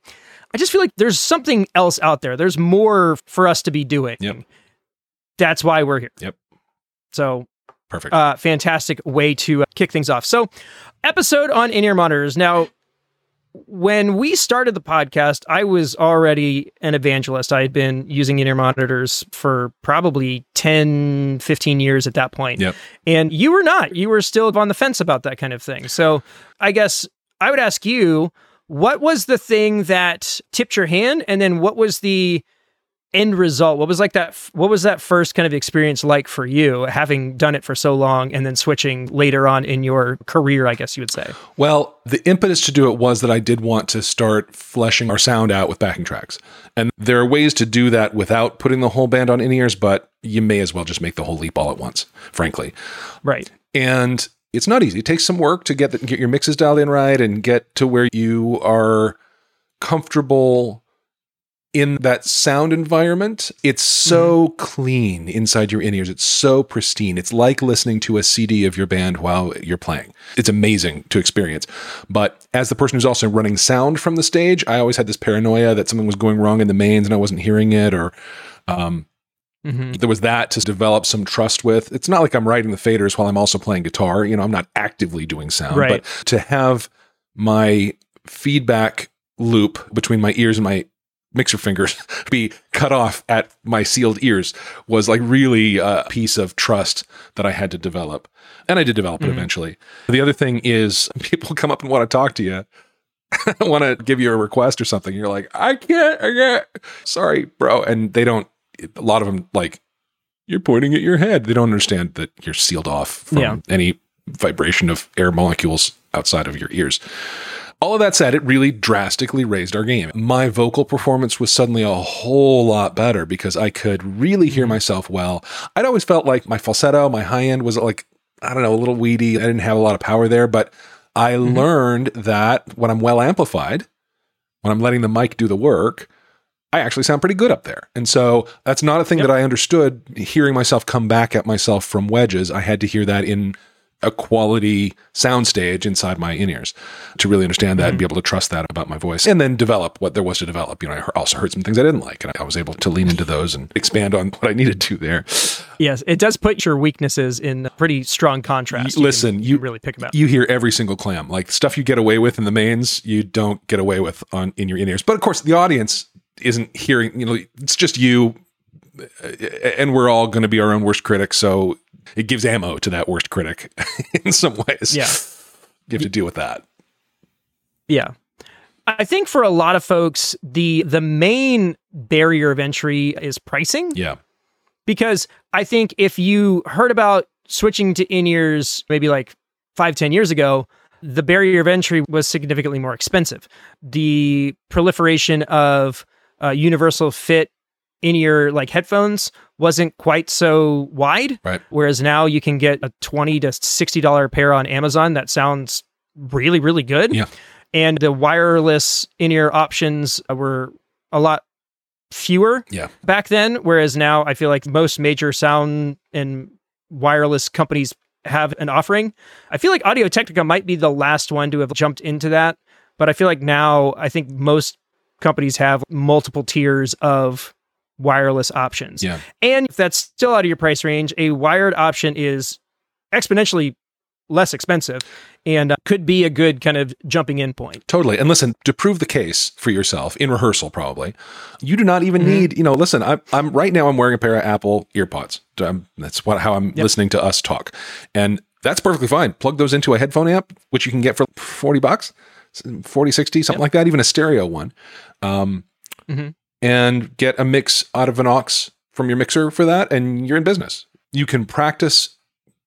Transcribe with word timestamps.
I 0.52 0.58
just 0.58 0.72
feel 0.72 0.82
like 0.82 0.96
there's 0.98 1.20
something 1.20 1.68
else 1.76 2.00
out 2.02 2.22
there. 2.22 2.36
There's 2.38 2.58
more 2.58 3.18
for 3.28 3.48
us 3.48 3.62
to 3.64 3.72
be 3.72 3.84
doing. 3.84 4.18
Yep. 4.20 4.38
That's 5.38 5.64
why 5.64 5.84
we're 5.84 6.00
here. 6.00 6.12
Yep. 6.22 6.36
So 7.14 7.46
Perfect. 7.90 8.14
uh, 8.14 8.36
fantastic 8.36 9.00
way 9.06 9.36
to 9.36 9.62
uh, 9.62 9.66
kick 9.76 9.92
things 9.92 10.10
off. 10.10 10.26
So, 10.26 10.50
episode 11.04 11.52
on 11.52 11.72
in 11.72 11.84
ear 11.84 11.96
monitors. 11.96 12.36
Now, 12.38 12.68
when 13.54 14.16
we 14.18 14.36
started 14.36 14.76
the 14.76 14.82
podcast, 14.82 15.44
I 15.48 15.64
was 15.64 15.96
already 15.96 16.72
an 16.82 16.94
evangelist. 16.94 17.54
I 17.54 17.62
had 17.62 17.72
been 17.72 18.10
using 18.10 18.40
in 18.40 18.48
ear 18.48 18.56
monitors 18.56 19.24
for 19.32 19.72
probably 19.82 20.46
10, 20.56 21.40
15 21.40 21.80
years 21.80 22.06
at 22.06 22.16
that 22.16 22.32
point. 22.32 22.60
Yep. 22.60 22.76
And 23.08 23.32
you 23.32 23.52
were 23.54 23.64
not. 23.64 23.96
You 23.96 24.10
were 24.10 24.22
still 24.22 24.58
on 24.58 24.68
the 24.68 24.74
fence 24.74 25.00
about 25.00 25.24
that 25.24 25.38
kind 25.38 25.54
of 25.54 25.62
thing. 25.62 25.88
So, 25.88 26.22
I 26.60 26.72
guess 26.72 27.08
I 27.40 27.50
would 27.50 27.60
ask 27.60 27.86
you 27.86 28.32
what 28.68 29.00
was 29.00 29.26
the 29.26 29.38
thing 29.38 29.84
that 29.84 30.40
tipped 30.52 30.76
your 30.76 30.88
hand? 30.88 31.24
And 31.28 31.40
then 31.40 31.60
what 31.60 31.78
was 31.78 32.00
the 32.00 32.44
end 33.14 33.36
result 33.36 33.78
what 33.78 33.88
was 33.88 34.00
like 34.00 34.14
that 34.14 34.36
what 34.54 34.70
was 34.70 34.84
that 34.84 35.00
first 35.00 35.36
kind 35.36 35.46
of 35.46 35.54
experience 35.54 36.04
like 36.04 36.28
for 36.28 36.46
you 36.46 36.84
having 36.84 37.38
done 37.38 37.56
it 37.56 37.64
for 37.64 37.74
so 37.74 37.96
long 37.96 38.34
and 38.34 38.46
then 38.46 38.56
switching 38.56 39.06
later 39.08 39.48
on 39.48 39.64
in 39.64 39.84
your 39.84 40.18
career 40.26 40.68
i 40.68 40.76
guess 40.76 40.98
you 40.98 41.02
would 41.02 41.12
say 41.12 41.32
Well, 41.58 42.00
the 42.06 42.24
impetus 42.28 42.62
to 42.62 42.72
do 42.72 42.92
it 42.92 42.98
was 42.98 43.22
that 43.22 43.32
I 43.32 43.40
did 43.40 43.62
want 43.62 43.88
to 43.90 44.02
start 44.02 44.56
fleshing 44.56 45.10
our 45.10 45.18
sound 45.18 45.52
out 45.52 45.70
with 45.70 45.80
backing 45.80 46.04
tracks. 46.06 46.38
And 46.76 46.92
there 46.98 47.20
are 47.20 47.26
ways 47.26 47.54
to 47.56 47.66
do 47.66 47.90
that 47.90 48.14
without 48.14 48.60
putting 48.60 48.82
the 48.82 48.90
whole 48.90 49.08
band 49.08 49.30
on 49.30 49.42
in 49.42 49.52
ears, 49.52 49.76
but 49.76 50.12
you 50.22 50.42
may 50.42 50.60
as 50.60 50.74
well 50.74 50.84
just 50.84 51.02
make 51.02 51.16
the 51.16 51.24
whole 51.24 51.38
leap 51.38 51.58
all 51.58 51.72
at 51.72 51.78
once, 51.78 52.06
frankly. 52.32 52.74
right 53.24 53.50
And 53.74 54.28
it's 54.54 54.68
not 54.68 54.84
easy. 54.84 55.00
It 55.00 55.06
takes 55.06 55.26
some 55.26 55.38
work 55.38 55.64
to 55.66 55.74
get, 55.74 55.92
the, 55.92 55.98
get 55.98 56.20
your 56.20 56.28
mixes 56.28 56.56
dialed 56.56 56.80
in 56.80 56.90
right 56.90 57.20
and 57.20 57.42
get 57.42 57.74
to 57.76 57.88
where 57.88 58.10
you 58.14 58.60
are 58.62 59.18
comfortable 59.82 60.84
in 61.76 61.96
that 62.02 62.24
sound 62.26 62.72
environment. 62.72 63.52
It's 63.64 63.82
so 63.84 64.50
clean 64.58 65.28
inside 65.28 65.72
your 65.72 65.82
in 65.82 65.94
ears. 65.94 66.10
It's 66.10 66.24
so 66.24 66.64
pristine. 66.64 67.18
It's 67.18 67.34
like 67.34 67.62
listening 67.62 68.00
to 68.02 68.18
a 68.18 68.24
CD 68.24 68.66
of 68.66 68.78
your 68.78 68.88
band 68.88 69.18
while 69.18 69.54
you're 69.62 69.78
playing. 69.78 70.14
It's 70.38 70.50
amazing 70.50 71.04
to 71.10 71.20
experience. 71.20 71.68
But 72.10 72.48
as 72.54 72.70
the 72.70 72.76
person 72.76 72.96
who's 72.96 73.06
also 73.06 73.28
running 73.28 73.58
sound 73.58 74.00
from 74.00 74.16
the 74.16 74.24
stage, 74.24 74.64
I 74.68 74.80
always 74.80 74.98
had 74.98 75.08
this 75.08 75.18
paranoia 75.18 75.76
that 75.76 75.90
something 75.90 76.08
was 76.08 76.16
going 76.16 76.38
wrong 76.38 76.62
in 76.62 76.68
the 76.68 76.74
mains 76.74 77.06
and 77.06 77.14
I 77.14 77.18
wasn't 77.18 77.42
hearing 77.42 77.74
it 77.74 77.94
or 77.94 78.14
um, 78.68 79.06
Mhm. 79.66 79.98
There 80.00 80.08
was 80.08 80.22
that 80.22 80.52
to 80.52 80.60
develop 80.60 81.08
some 81.08 81.26
trust 81.26 81.64
with. 81.64 81.92
It's 81.92 82.08
not 82.08 82.22
like 82.22 82.36
I'm 82.36 82.48
writing 82.48 82.70
the 82.70 82.78
faders 82.78 83.18
while 83.18 83.28
I'm 83.28 83.36
also 83.38 83.58
playing 83.58 83.82
guitar. 83.82 84.24
You 84.24 84.38
know, 84.38 84.44
I'm 84.44 84.52
not 84.52 84.68
actively 84.76 85.26
doing 85.26 85.50
sound, 85.50 85.76
Right. 85.76 86.04
but 86.04 86.26
to 86.28 86.38
have 86.38 86.88
my 87.36 87.94
feedback 88.28 89.10
loop 89.40 89.92
between 89.94 90.22
my 90.22 90.34
ears 90.38 90.58
and 90.60 90.64
my 90.64 90.86
mixer 91.36 91.58
fingers 91.58 91.96
be 92.32 92.52
cut 92.72 92.92
off 92.92 93.24
at 93.30 93.52
my 93.64 93.84
sealed 93.84 94.18
ears 94.24 94.54
was 94.88 95.08
like 95.10 95.22
really 95.24 95.78
a 95.78 96.06
piece 96.10 96.38
of 96.38 96.56
trust 96.56 97.06
that 97.36 97.46
I 97.46 97.52
had 97.52 97.72
to 97.72 97.78
develop. 97.78 98.28
And 98.68 98.80
I 98.80 98.84
did 98.84 98.96
develop 98.96 99.22
it 99.24 99.28
Mhm. 99.28 99.34
eventually. 99.34 99.78
The 100.10 100.22
other 100.22 100.34
thing 100.34 100.60
is 100.64 101.10
people 101.20 101.56
come 101.56 101.72
up 101.72 101.82
and 101.82 101.92
want 101.92 102.10
to 102.10 102.18
talk 102.18 102.34
to 102.36 102.44
you. 102.44 102.66
want 103.62 103.84
to 103.84 103.96
give 104.04 104.20
you 104.20 104.32
a 104.32 104.38
request 104.38 104.80
or 104.80 104.86
something. 104.86 105.14
You're 105.14 105.28
like, 105.28 105.50
I 105.54 105.76
can't, 105.76 106.22
I 106.22 106.32
can't. 106.34 106.66
Sorry, 107.04 107.46
bro. 107.46 107.84
And 107.84 108.14
they 108.14 108.24
don't, 108.24 108.48
a 108.96 109.02
lot 109.02 109.22
of 109.22 109.28
them 109.28 109.50
like, 109.54 109.82
you're 110.48 110.60
pointing 110.60 110.94
at 110.94 111.02
your 111.02 111.18
head. 111.18 111.46
They 111.46 111.54
don't 111.54 111.64
understand 111.72 112.14
that 112.16 112.32
you're 112.44 112.54
sealed 112.54 112.88
off 112.88 113.10
from 113.10 113.38
Yeah. 113.40 113.58
any 113.68 114.00
vibration 114.28 114.90
of 114.90 115.10
air 115.18 115.32
molecules 115.32 115.94
outside 116.14 116.48
of 116.48 116.58
your 116.60 116.70
ears. 116.72 117.00
All 117.86 117.94
of 117.94 118.00
that 118.00 118.16
said, 118.16 118.34
it 118.34 118.42
really 118.42 118.72
drastically 118.72 119.46
raised 119.46 119.76
our 119.76 119.84
game. 119.84 120.10
My 120.16 120.50
vocal 120.50 120.86
performance 120.86 121.40
was 121.40 121.52
suddenly 121.52 121.84
a 121.84 121.94
whole 121.94 122.66
lot 122.66 122.96
better 122.96 123.28
because 123.28 123.56
I 123.56 123.70
could 123.70 124.20
really 124.20 124.50
hear 124.50 124.64
mm-hmm. 124.64 124.70
myself 124.70 125.08
well. 125.08 125.46
I'd 125.76 125.86
always 125.86 126.04
felt 126.04 126.26
like 126.26 126.50
my 126.50 126.58
falsetto, 126.58 127.10
my 127.10 127.22
high 127.22 127.44
end 127.44 127.62
was 127.62 127.78
like, 127.78 128.08
I 128.42 128.56
don't 128.56 128.64
know, 128.64 128.74
a 128.74 128.76
little 128.76 128.96
weedy. 128.96 129.38
I 129.38 129.42
didn't 129.42 129.60
have 129.60 129.78
a 129.78 129.82
lot 129.82 129.94
of 129.94 130.00
power 130.00 130.28
there, 130.28 130.48
but 130.48 130.74
I 131.16 131.34
mm-hmm. 131.34 131.56
learned 131.56 132.08
that 132.16 132.76
when 132.76 132.90
I'm 132.90 133.02
well 133.02 133.22
amplified, 133.22 133.86
when 134.64 134.72
I'm 134.72 134.80
letting 134.80 135.02
the 135.02 135.08
mic 135.08 135.38
do 135.38 135.48
the 135.48 135.56
work, 135.56 136.10
I 136.74 136.80
actually 136.80 137.04
sound 137.04 137.22
pretty 137.22 137.36
good 137.36 137.52
up 137.52 137.66
there. 137.66 137.92
And 137.96 138.10
so 138.10 138.48
that's 138.64 138.82
not 138.82 139.00
a 139.00 139.06
thing 139.06 139.20
Yep. 139.20 139.28
that 139.28 139.34
I 139.36 139.44
understood 139.44 140.02
hearing 140.18 140.56
myself 140.56 140.88
come 140.88 141.08
back 141.08 141.36
at 141.36 141.46
myself 141.46 141.86
from 141.86 142.08
wedges. 142.08 142.50
I 142.50 142.62
had 142.62 142.82
to 142.82 142.88
hear 142.88 143.06
that 143.06 143.26
in 143.26 143.54
a 144.06 144.12
quality 144.12 144.94
soundstage 145.14 145.86
inside 145.86 146.18
my 146.18 146.34
in 146.34 146.50
ears 146.50 146.74
to 147.18 147.28
really 147.28 147.44
understand 147.44 147.80
that 147.80 147.90
and 147.90 147.98
be 147.98 148.06
mm-hmm. 148.06 148.14
able 148.14 148.22
to 148.22 148.28
trust 148.28 148.52
that 148.52 148.66
about 148.70 148.90
my 148.90 148.98
voice 148.98 149.26
and 149.26 149.42
then 149.42 149.56
develop 149.56 150.00
what 150.00 150.14
there 150.14 150.24
was 150.24 150.40
to 150.40 150.46
develop. 150.46 150.82
You 150.84 150.90
know, 150.90 150.96
I 150.96 151.10
also 151.16 151.38
heard 151.38 151.52
some 151.52 151.62
things 151.62 151.80
I 151.80 151.84
didn't 151.84 152.02
like 152.02 152.24
and 152.24 152.34
I 152.38 152.44
was 152.44 152.58
able 152.58 152.74
to 152.74 152.90
lean 152.90 153.10
into 153.10 153.26
those 153.26 153.56
and 153.56 153.72
expand 153.76 154.14
on 154.14 154.30
what 154.30 154.50
I 154.50 154.54
needed 154.54 154.82
to 154.82 154.98
there. 154.98 155.26
Yes, 155.80 156.04
it 156.08 156.20
does 156.20 156.38
put 156.38 156.66
your 156.66 156.78
weaknesses 156.78 157.40
in 157.40 157.70
pretty 157.78 158.04
strong 158.04 158.42
contrast. 158.42 158.98
Y- 158.98 159.04
listen, 159.04 159.36
can 159.36 159.44
you- 159.44 159.58
really 159.58 159.80
pick 159.80 159.96
them 159.96 160.06
out. 160.06 160.16
You 160.16 160.28
hear 160.28 160.46
every 160.48 160.72
single 160.72 160.96
clam, 160.96 161.30
like 161.30 161.52
stuff 161.52 161.78
you 161.78 161.84
get 161.84 161.98
away 161.98 162.20
with 162.20 162.38
in 162.38 162.46
the 162.46 162.52
mains, 162.52 163.04
you 163.06 163.24
don't 163.24 163.66
get 163.68 163.80
away 163.80 164.00
with 164.00 164.24
on 164.32 164.54
in 164.58 164.70
your 164.70 164.78
in 164.78 164.88
ears. 164.88 165.02
But 165.02 165.14
of 165.14 165.22
course, 165.22 165.42
the 165.42 165.54
audience 165.54 166.08
isn't 166.42 166.76
hearing. 166.76 167.20
You 167.20 167.26
know, 167.26 167.38
it's 167.62 167.76
just 167.76 167.98
you, 167.98 168.36
and 169.78 169.94
we're 169.94 170.10
all 170.10 170.28
going 170.28 170.44
to 170.44 170.48
be 170.48 170.60
our 170.60 170.72
own 170.72 170.84
worst 170.84 171.04
critics. 171.04 171.38
So 171.38 171.78
it 172.16 172.28
gives 172.28 172.46
ammo 172.46 172.78
to 172.78 172.90
that 172.90 173.08
worst 173.08 173.30
critic 173.30 173.72
in 174.26 174.32
some 174.32 174.56
ways. 174.68 174.96
Yeah. 174.96 175.08
you 175.88 175.96
have 175.96 176.02
to 176.02 176.10
deal 176.10 176.26
with 176.26 176.36
that. 176.36 176.64
Yeah. 177.88 178.10
I 178.88 179.04
think 179.04 179.28
for 179.28 179.42
a 179.42 179.50
lot 179.50 179.76
of 179.76 179.84
folks, 179.84 180.36
the 180.44 180.84
the 180.84 181.02
main 181.02 181.76
barrier 181.92 182.52
of 182.52 182.60
entry 182.60 183.16
is 183.22 183.40
pricing. 183.40 183.92
Yeah, 183.96 184.16
because 184.86 185.28
I 185.54 185.64
think 185.64 185.96
if 185.98 186.20
you 186.20 186.62
heard 186.68 186.92
about 186.92 187.28
switching 187.48 187.96
to 187.96 188.06
in 188.06 188.28
ears 188.28 188.84
maybe 188.88 189.10
like 189.10 189.34
five, 189.76 189.96
ten 189.96 190.12
years 190.12 190.30
ago, 190.30 190.68
the 191.02 191.24
barrier 191.24 191.62
of 191.62 191.68
entry 191.68 192.04
was 192.10 192.28
significantly 192.28 192.78
more 192.78 192.94
expensive. 192.94 193.48
The 193.82 194.56
proliferation 194.70 195.42
of 195.44 196.06
uh, 196.42 196.50
universal 196.50 197.10
fit 197.10 197.50
in 198.02 198.16
ear 198.16 198.52
like 198.52 198.70
headphones 198.70 199.32
wasn't 199.58 199.96
quite 199.98 200.30
so 200.30 200.90
wide. 200.92 201.40
Right. 201.44 201.62
Whereas 201.70 202.02
now 202.02 202.26
you 202.26 202.42
can 202.42 202.58
get 202.58 202.80
a 202.84 202.92
twenty 203.02 203.40
to 203.40 203.52
sixty 203.52 204.02
dollar 204.02 204.30
pair 204.30 204.54
on 204.54 204.66
Amazon 204.66 205.14
that 205.14 205.30
sounds 205.30 205.84
really, 206.16 206.60
really 206.60 206.84
good. 206.84 207.14
Yeah. 207.14 207.26
And 207.74 207.98
the 207.98 208.12
wireless 208.12 209.08
in 209.20 209.32
ear 209.32 209.50
options 209.54 210.22
were 210.30 210.72
a 211.12 211.20
lot 211.20 211.44
fewer 212.12 212.64
yeah, 212.70 212.88
back 213.04 213.30
then 213.30 213.56
whereas 213.58 213.98
now 213.98 214.24
i 214.26 214.34
feel 214.34 214.50
like 214.50 214.66
most 214.68 215.00
major 215.00 215.34
sound 215.34 215.98
and 216.14 216.50
wireless 216.90 217.50
companies 217.50 217.94
have 218.26 218.54
an 218.60 218.70
offering 218.70 219.12
i 219.50 219.58
feel 219.58 219.72
like 219.72 219.84
audio 219.86 220.08
technica 220.08 220.44
might 220.44 220.66
be 220.66 220.76
the 220.76 220.92
last 220.92 221.32
one 221.32 221.50
to 221.50 221.60
have 221.60 221.74
jumped 221.74 222.00
into 222.02 222.30
that 222.30 222.58
but 222.98 223.10
i 223.10 223.14
feel 223.14 223.28
like 223.28 223.42
now 223.42 223.94
i 223.98 224.08
think 224.08 224.30
most 224.30 224.78
companies 225.20 225.58
have 225.58 225.84
multiple 225.90 226.44
tiers 226.44 226.94
of 227.02 227.55
wireless 227.98 228.52
options 228.52 229.02
yeah. 229.04 229.20
and 229.42 229.68
if 229.70 229.76
that's 229.76 229.98
still 229.98 230.34
out 230.34 230.40
of 230.42 230.46
your 230.46 230.58
price 230.58 230.84
range 230.84 231.14
a 231.18 231.32
wired 231.32 231.74
option 231.76 232.14
is 232.16 232.60
exponentially 233.14 233.76
less 234.28 234.54
expensive 234.56 235.02
and 235.46 235.72
uh, 235.72 235.76
could 235.86 236.04
be 236.06 236.24
a 236.24 236.30
good 236.32 236.60
kind 236.60 236.78
of 236.78 236.94
jumping 237.08 237.38
in 237.38 237.54
point 237.54 237.88
Totally. 237.88 238.18
And 238.18 238.28
listen, 238.28 238.56
to 238.64 238.74
prove 238.74 238.98
the 238.98 239.06
case 239.06 239.52
for 239.56 239.70
yourself 239.70 240.18
in 240.18 240.32
rehearsal, 240.32 240.72
probably, 240.72 241.14
you 241.62 241.78
do 241.78 241.84
not 241.84 242.02
even 242.02 242.24
Mhm. 242.24 242.26
need, 242.26 242.58
you 242.58 242.64
know, 242.64 242.74
listen, 242.74 243.04
I'm, 243.04 243.22
I'm 243.32 243.52
right 243.52 243.72
now, 243.72 243.88
I'm 243.88 243.98
wearing 243.98 244.16
a 244.16 244.18
pair 244.18 244.36
of 244.36 244.44
Apple 244.44 244.88
earpods. 244.96 245.42
Um, 245.62 245.86
that's 245.98 246.26
what, 246.26 246.40
how 246.42 246.56
I'm 246.56 246.70
Yep. 246.70 246.78
listening 246.78 247.10
to 247.10 247.24
us 247.24 247.40
talk. 247.40 247.72
And 248.16 248.42
that's 248.64 248.80
perfectly 248.80 249.08
fine. 249.08 249.34
Plug 249.34 249.60
those 249.60 249.74
into 249.76 249.94
a 249.94 250.00
headphone 250.00 250.28
amp, 250.28 250.58
which 250.72 250.88
you 250.88 250.92
can 250.92 251.02
get 251.02 251.16
for 251.16 251.28
40 251.38 251.80
bucks, 251.80 252.12
40, 252.82 253.12
60, 253.12 253.44
something 253.44 253.60
Yep. 253.60 253.64
like 253.64 253.72
that, 253.74 253.86
even 253.86 254.00
a 254.00 254.04
stereo 254.04 254.48
one. 254.48 254.74
Um, 255.22 255.66
Mhm. 256.10 256.34
And 256.66 257.16
get 257.18 257.40
a 257.40 257.46
mix 257.46 257.86
out 257.94 258.10
of 258.10 258.20
an 258.20 258.26
aux 258.28 258.70
from 258.92 259.08
your 259.10 259.18
mixer 259.18 259.52
for 259.52 259.66
that. 259.66 259.94
And 259.94 260.28
you're 260.28 260.38
in 260.38 260.44
business. 260.44 260.88
You 261.12 261.26
can 261.26 261.46
practice 261.46 262.18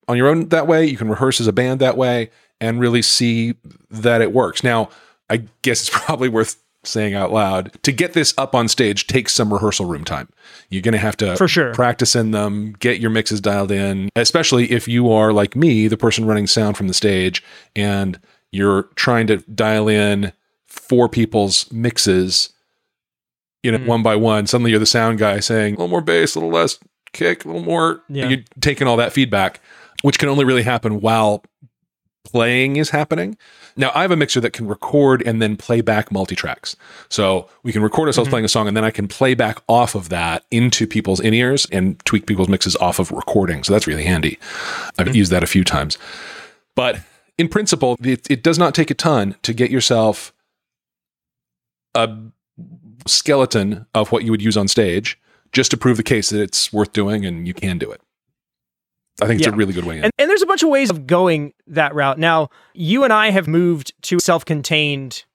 on 0.07 0.15
your 0.15 0.27
own 0.27 0.49
that 0.49 0.67
way. 0.67 0.85
You 0.85 0.97
can 0.97 1.09
rehearse 1.09 1.41
as 1.41 1.47
a 1.47 1.53
band 1.53 1.81
that 1.81 1.97
way 1.97 2.29
and 2.61 2.79
really 2.79 3.01
see 3.01 3.55
that 3.89 4.21
it 4.21 4.31
works. 4.31 4.63
Now, 4.63 4.89
I 5.29 5.43
guess 5.61 5.81
it's 5.81 5.89
probably 6.05 6.29
worth 6.29 6.61
saying 6.85 7.13
out 7.13 7.33
loud 7.33 7.71
to 7.83 7.91
get 7.91 8.13
this 8.13 8.33
up 8.37 8.55
on 8.55 8.69
stage 8.69 9.05
takes 9.05 9.33
some 9.33 9.51
rehearsal 9.51 9.85
room 9.85 10.05
time. 10.05 10.29
You're 10.69 10.81
going 10.81 10.93
to 10.93 10.97
have 10.97 11.17
to 11.17 11.35
For 11.35 11.47
sure. 11.47 11.73
practice 11.73 12.15
in 12.15 12.31
them, 12.31 12.73
get 12.79 13.01
your 13.01 13.09
mixes 13.09 13.41
dialed 13.41 13.71
in, 13.71 14.09
especially 14.15 14.71
if 14.71 14.87
you 14.87 15.11
are 15.11 15.33
like 15.33 15.57
me, 15.57 15.89
the 15.89 15.97
person 15.97 16.25
running 16.25 16.47
sound 16.47 16.77
from 16.77 16.87
the 16.87 16.93
stage, 16.93 17.43
and 17.75 18.17
you're 18.51 18.83
trying 18.95 19.27
to 19.27 19.37
dial 19.53 19.89
in 19.89 20.31
four 20.67 21.09
people's 21.09 21.69
mixes, 21.69 22.49
you 23.63 23.71
know, 23.71 23.77
Mm. 23.79 23.85
one 23.85 24.03
by 24.03 24.15
one. 24.15 24.47
Suddenly 24.47 24.71
you're 24.71 24.79
the 24.79 24.85
sound 24.85 25.19
guy 25.19 25.39
saying 25.39 25.73
a 25.75 25.77
little 25.77 25.87
more 25.89 26.01
bass, 26.01 26.35
a 26.35 26.39
little 26.39 26.53
less 26.53 26.79
kick, 27.13 27.43
a 27.45 27.47
little 27.47 27.63
more. 27.63 28.01
Yeah. 28.09 28.29
You're 28.29 28.39
taking 28.61 28.87
all 28.87 28.97
that 28.97 29.11
feedback, 29.13 29.59
which 30.01 30.17
can 30.19 30.29
only 30.29 30.45
really 30.45 30.63
happen 30.63 31.01
while 31.01 31.43
playing 32.25 32.75
is 32.75 32.89
happening. 32.91 33.37
Now, 33.75 33.91
I 33.95 34.01
have 34.01 34.11
a 34.11 34.15
mixer 34.15 34.39
that 34.41 34.51
can 34.51 34.67
record 34.67 35.23
and 35.25 35.41
then 35.41 35.55
play 35.55 35.81
back 35.81 36.11
multi 36.11 36.35
tracks. 36.35 36.75
So 37.07 37.47
we 37.63 37.71
can 37.71 37.81
record 37.81 38.07
ourselves 38.07 38.27
Mhm. 38.27 38.31
playing 38.31 38.45
a 38.45 38.49
song 38.49 38.67
and 38.67 38.75
then 38.77 38.83
I 38.83 38.91
can 38.91 39.07
play 39.07 39.33
back 39.33 39.59
off 39.67 39.95
of 39.95 40.09
that 40.09 40.43
into 40.51 40.85
people's 40.85 41.19
in 41.19 41.33
ears 41.33 41.65
and 41.71 41.97
tweak 42.05 42.27
people's 42.27 42.49
mixes 42.49 42.75
off 42.75 42.99
of 42.99 43.11
recording. 43.11 43.63
So 43.63 43.73
that's 43.73 43.87
really 43.87 44.03
handy. 44.03 44.37
I've 44.97 45.07
Mhm. 45.07 45.15
used 45.15 45.31
that 45.31 45.43
a 45.43 45.47
few 45.47 45.63
times. 45.63 45.97
But 46.75 46.99
in 47.37 47.47
principle, 47.47 47.97
it, 48.03 48.29
it 48.29 48.43
does 48.43 48.59
not 48.59 48.75
take 48.75 48.91
a 48.91 48.95
ton 48.95 49.35
to 49.43 49.53
get 49.53 49.71
yourself 49.71 50.33
a 51.95 52.09
skeleton 53.07 53.85
of 53.93 54.11
what 54.11 54.23
you 54.23 54.31
would 54.31 54.41
use 54.41 54.57
on 54.57 54.67
stage 54.67 55.19
just 55.51 55.71
to 55.71 55.77
prove 55.77 55.97
the 55.97 56.03
case 56.03 56.29
that 56.29 56.41
it's 56.41 56.71
worth 56.71 56.93
doing 56.93 57.25
and 57.25 57.47
you 57.47 57.53
can 57.53 57.77
do 57.77 57.91
it. 57.91 58.01
I 59.21 59.27
think 59.27 59.41
it's 59.41 59.47
a 59.47 59.51
really 59.51 59.73
good 59.73 59.85
way 59.85 59.97
in. 59.97 60.05
And, 60.05 60.13
and 60.17 60.29
there's 60.29 60.41
a 60.41 60.45
bunch 60.45 60.63
of 60.63 60.69
ways 60.69 60.89
of 60.89 61.05
going 61.05 61.53
that 61.67 61.93
route. 61.93 62.17
Now, 62.17 62.49
you 62.73 63.03
and 63.03 63.11
I 63.11 63.31
have 63.31 63.47
moved 63.47 63.91
to 64.03 64.19
self 64.19 64.45
contained, 64.45 65.25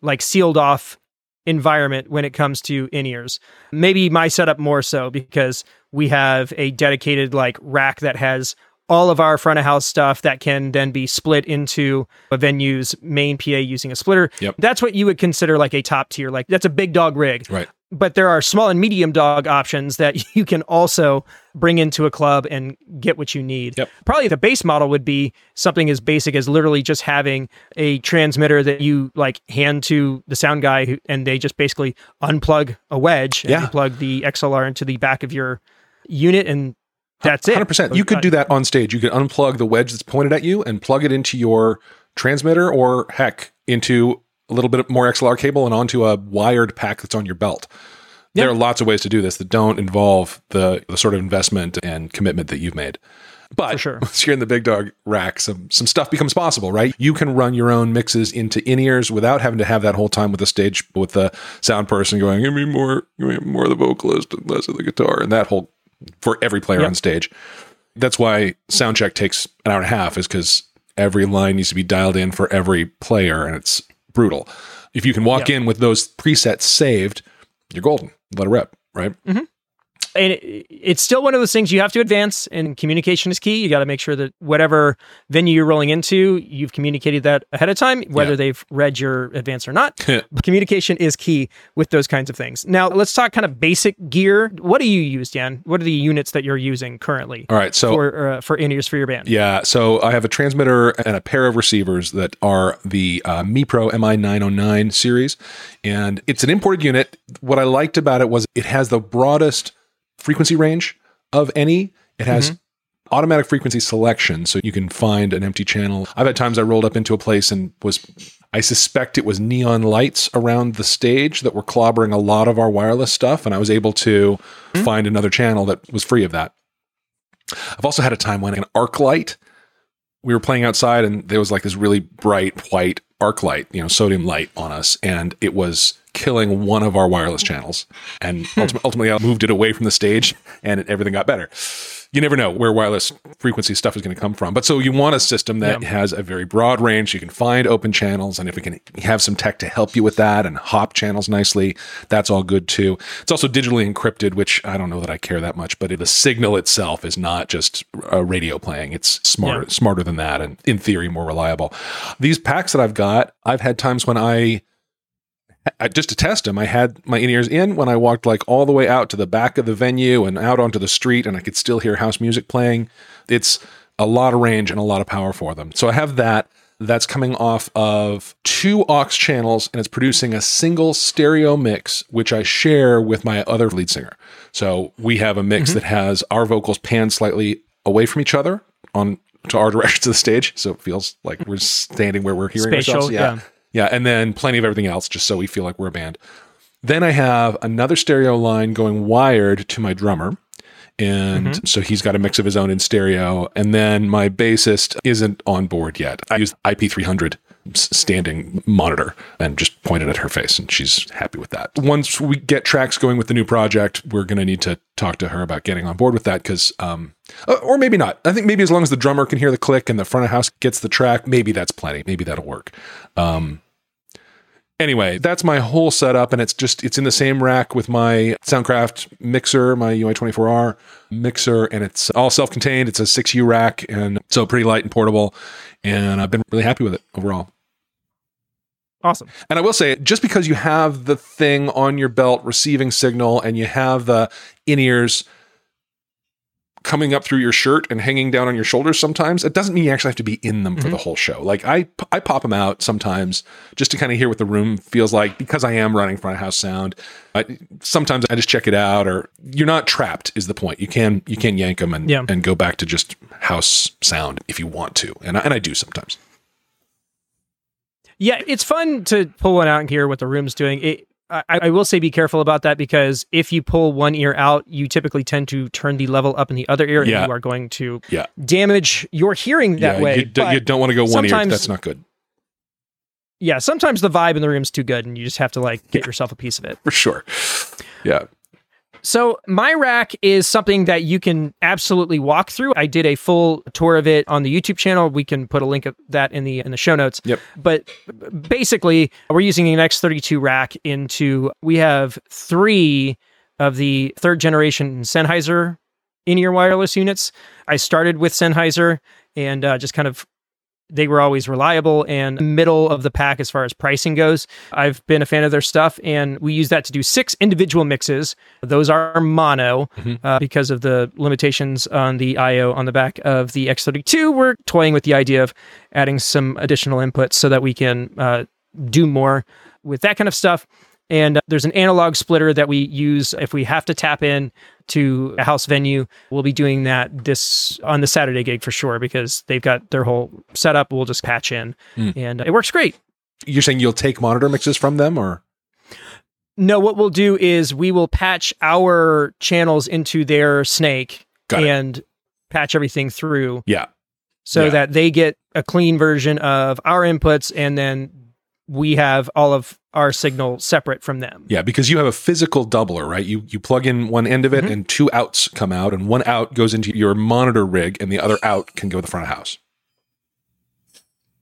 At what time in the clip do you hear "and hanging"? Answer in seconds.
247.90-248.30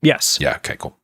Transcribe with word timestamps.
Yes. 0.03 0.39
Yeah, 0.41 0.57
okay, 0.57 0.77
cool. 0.77 0.99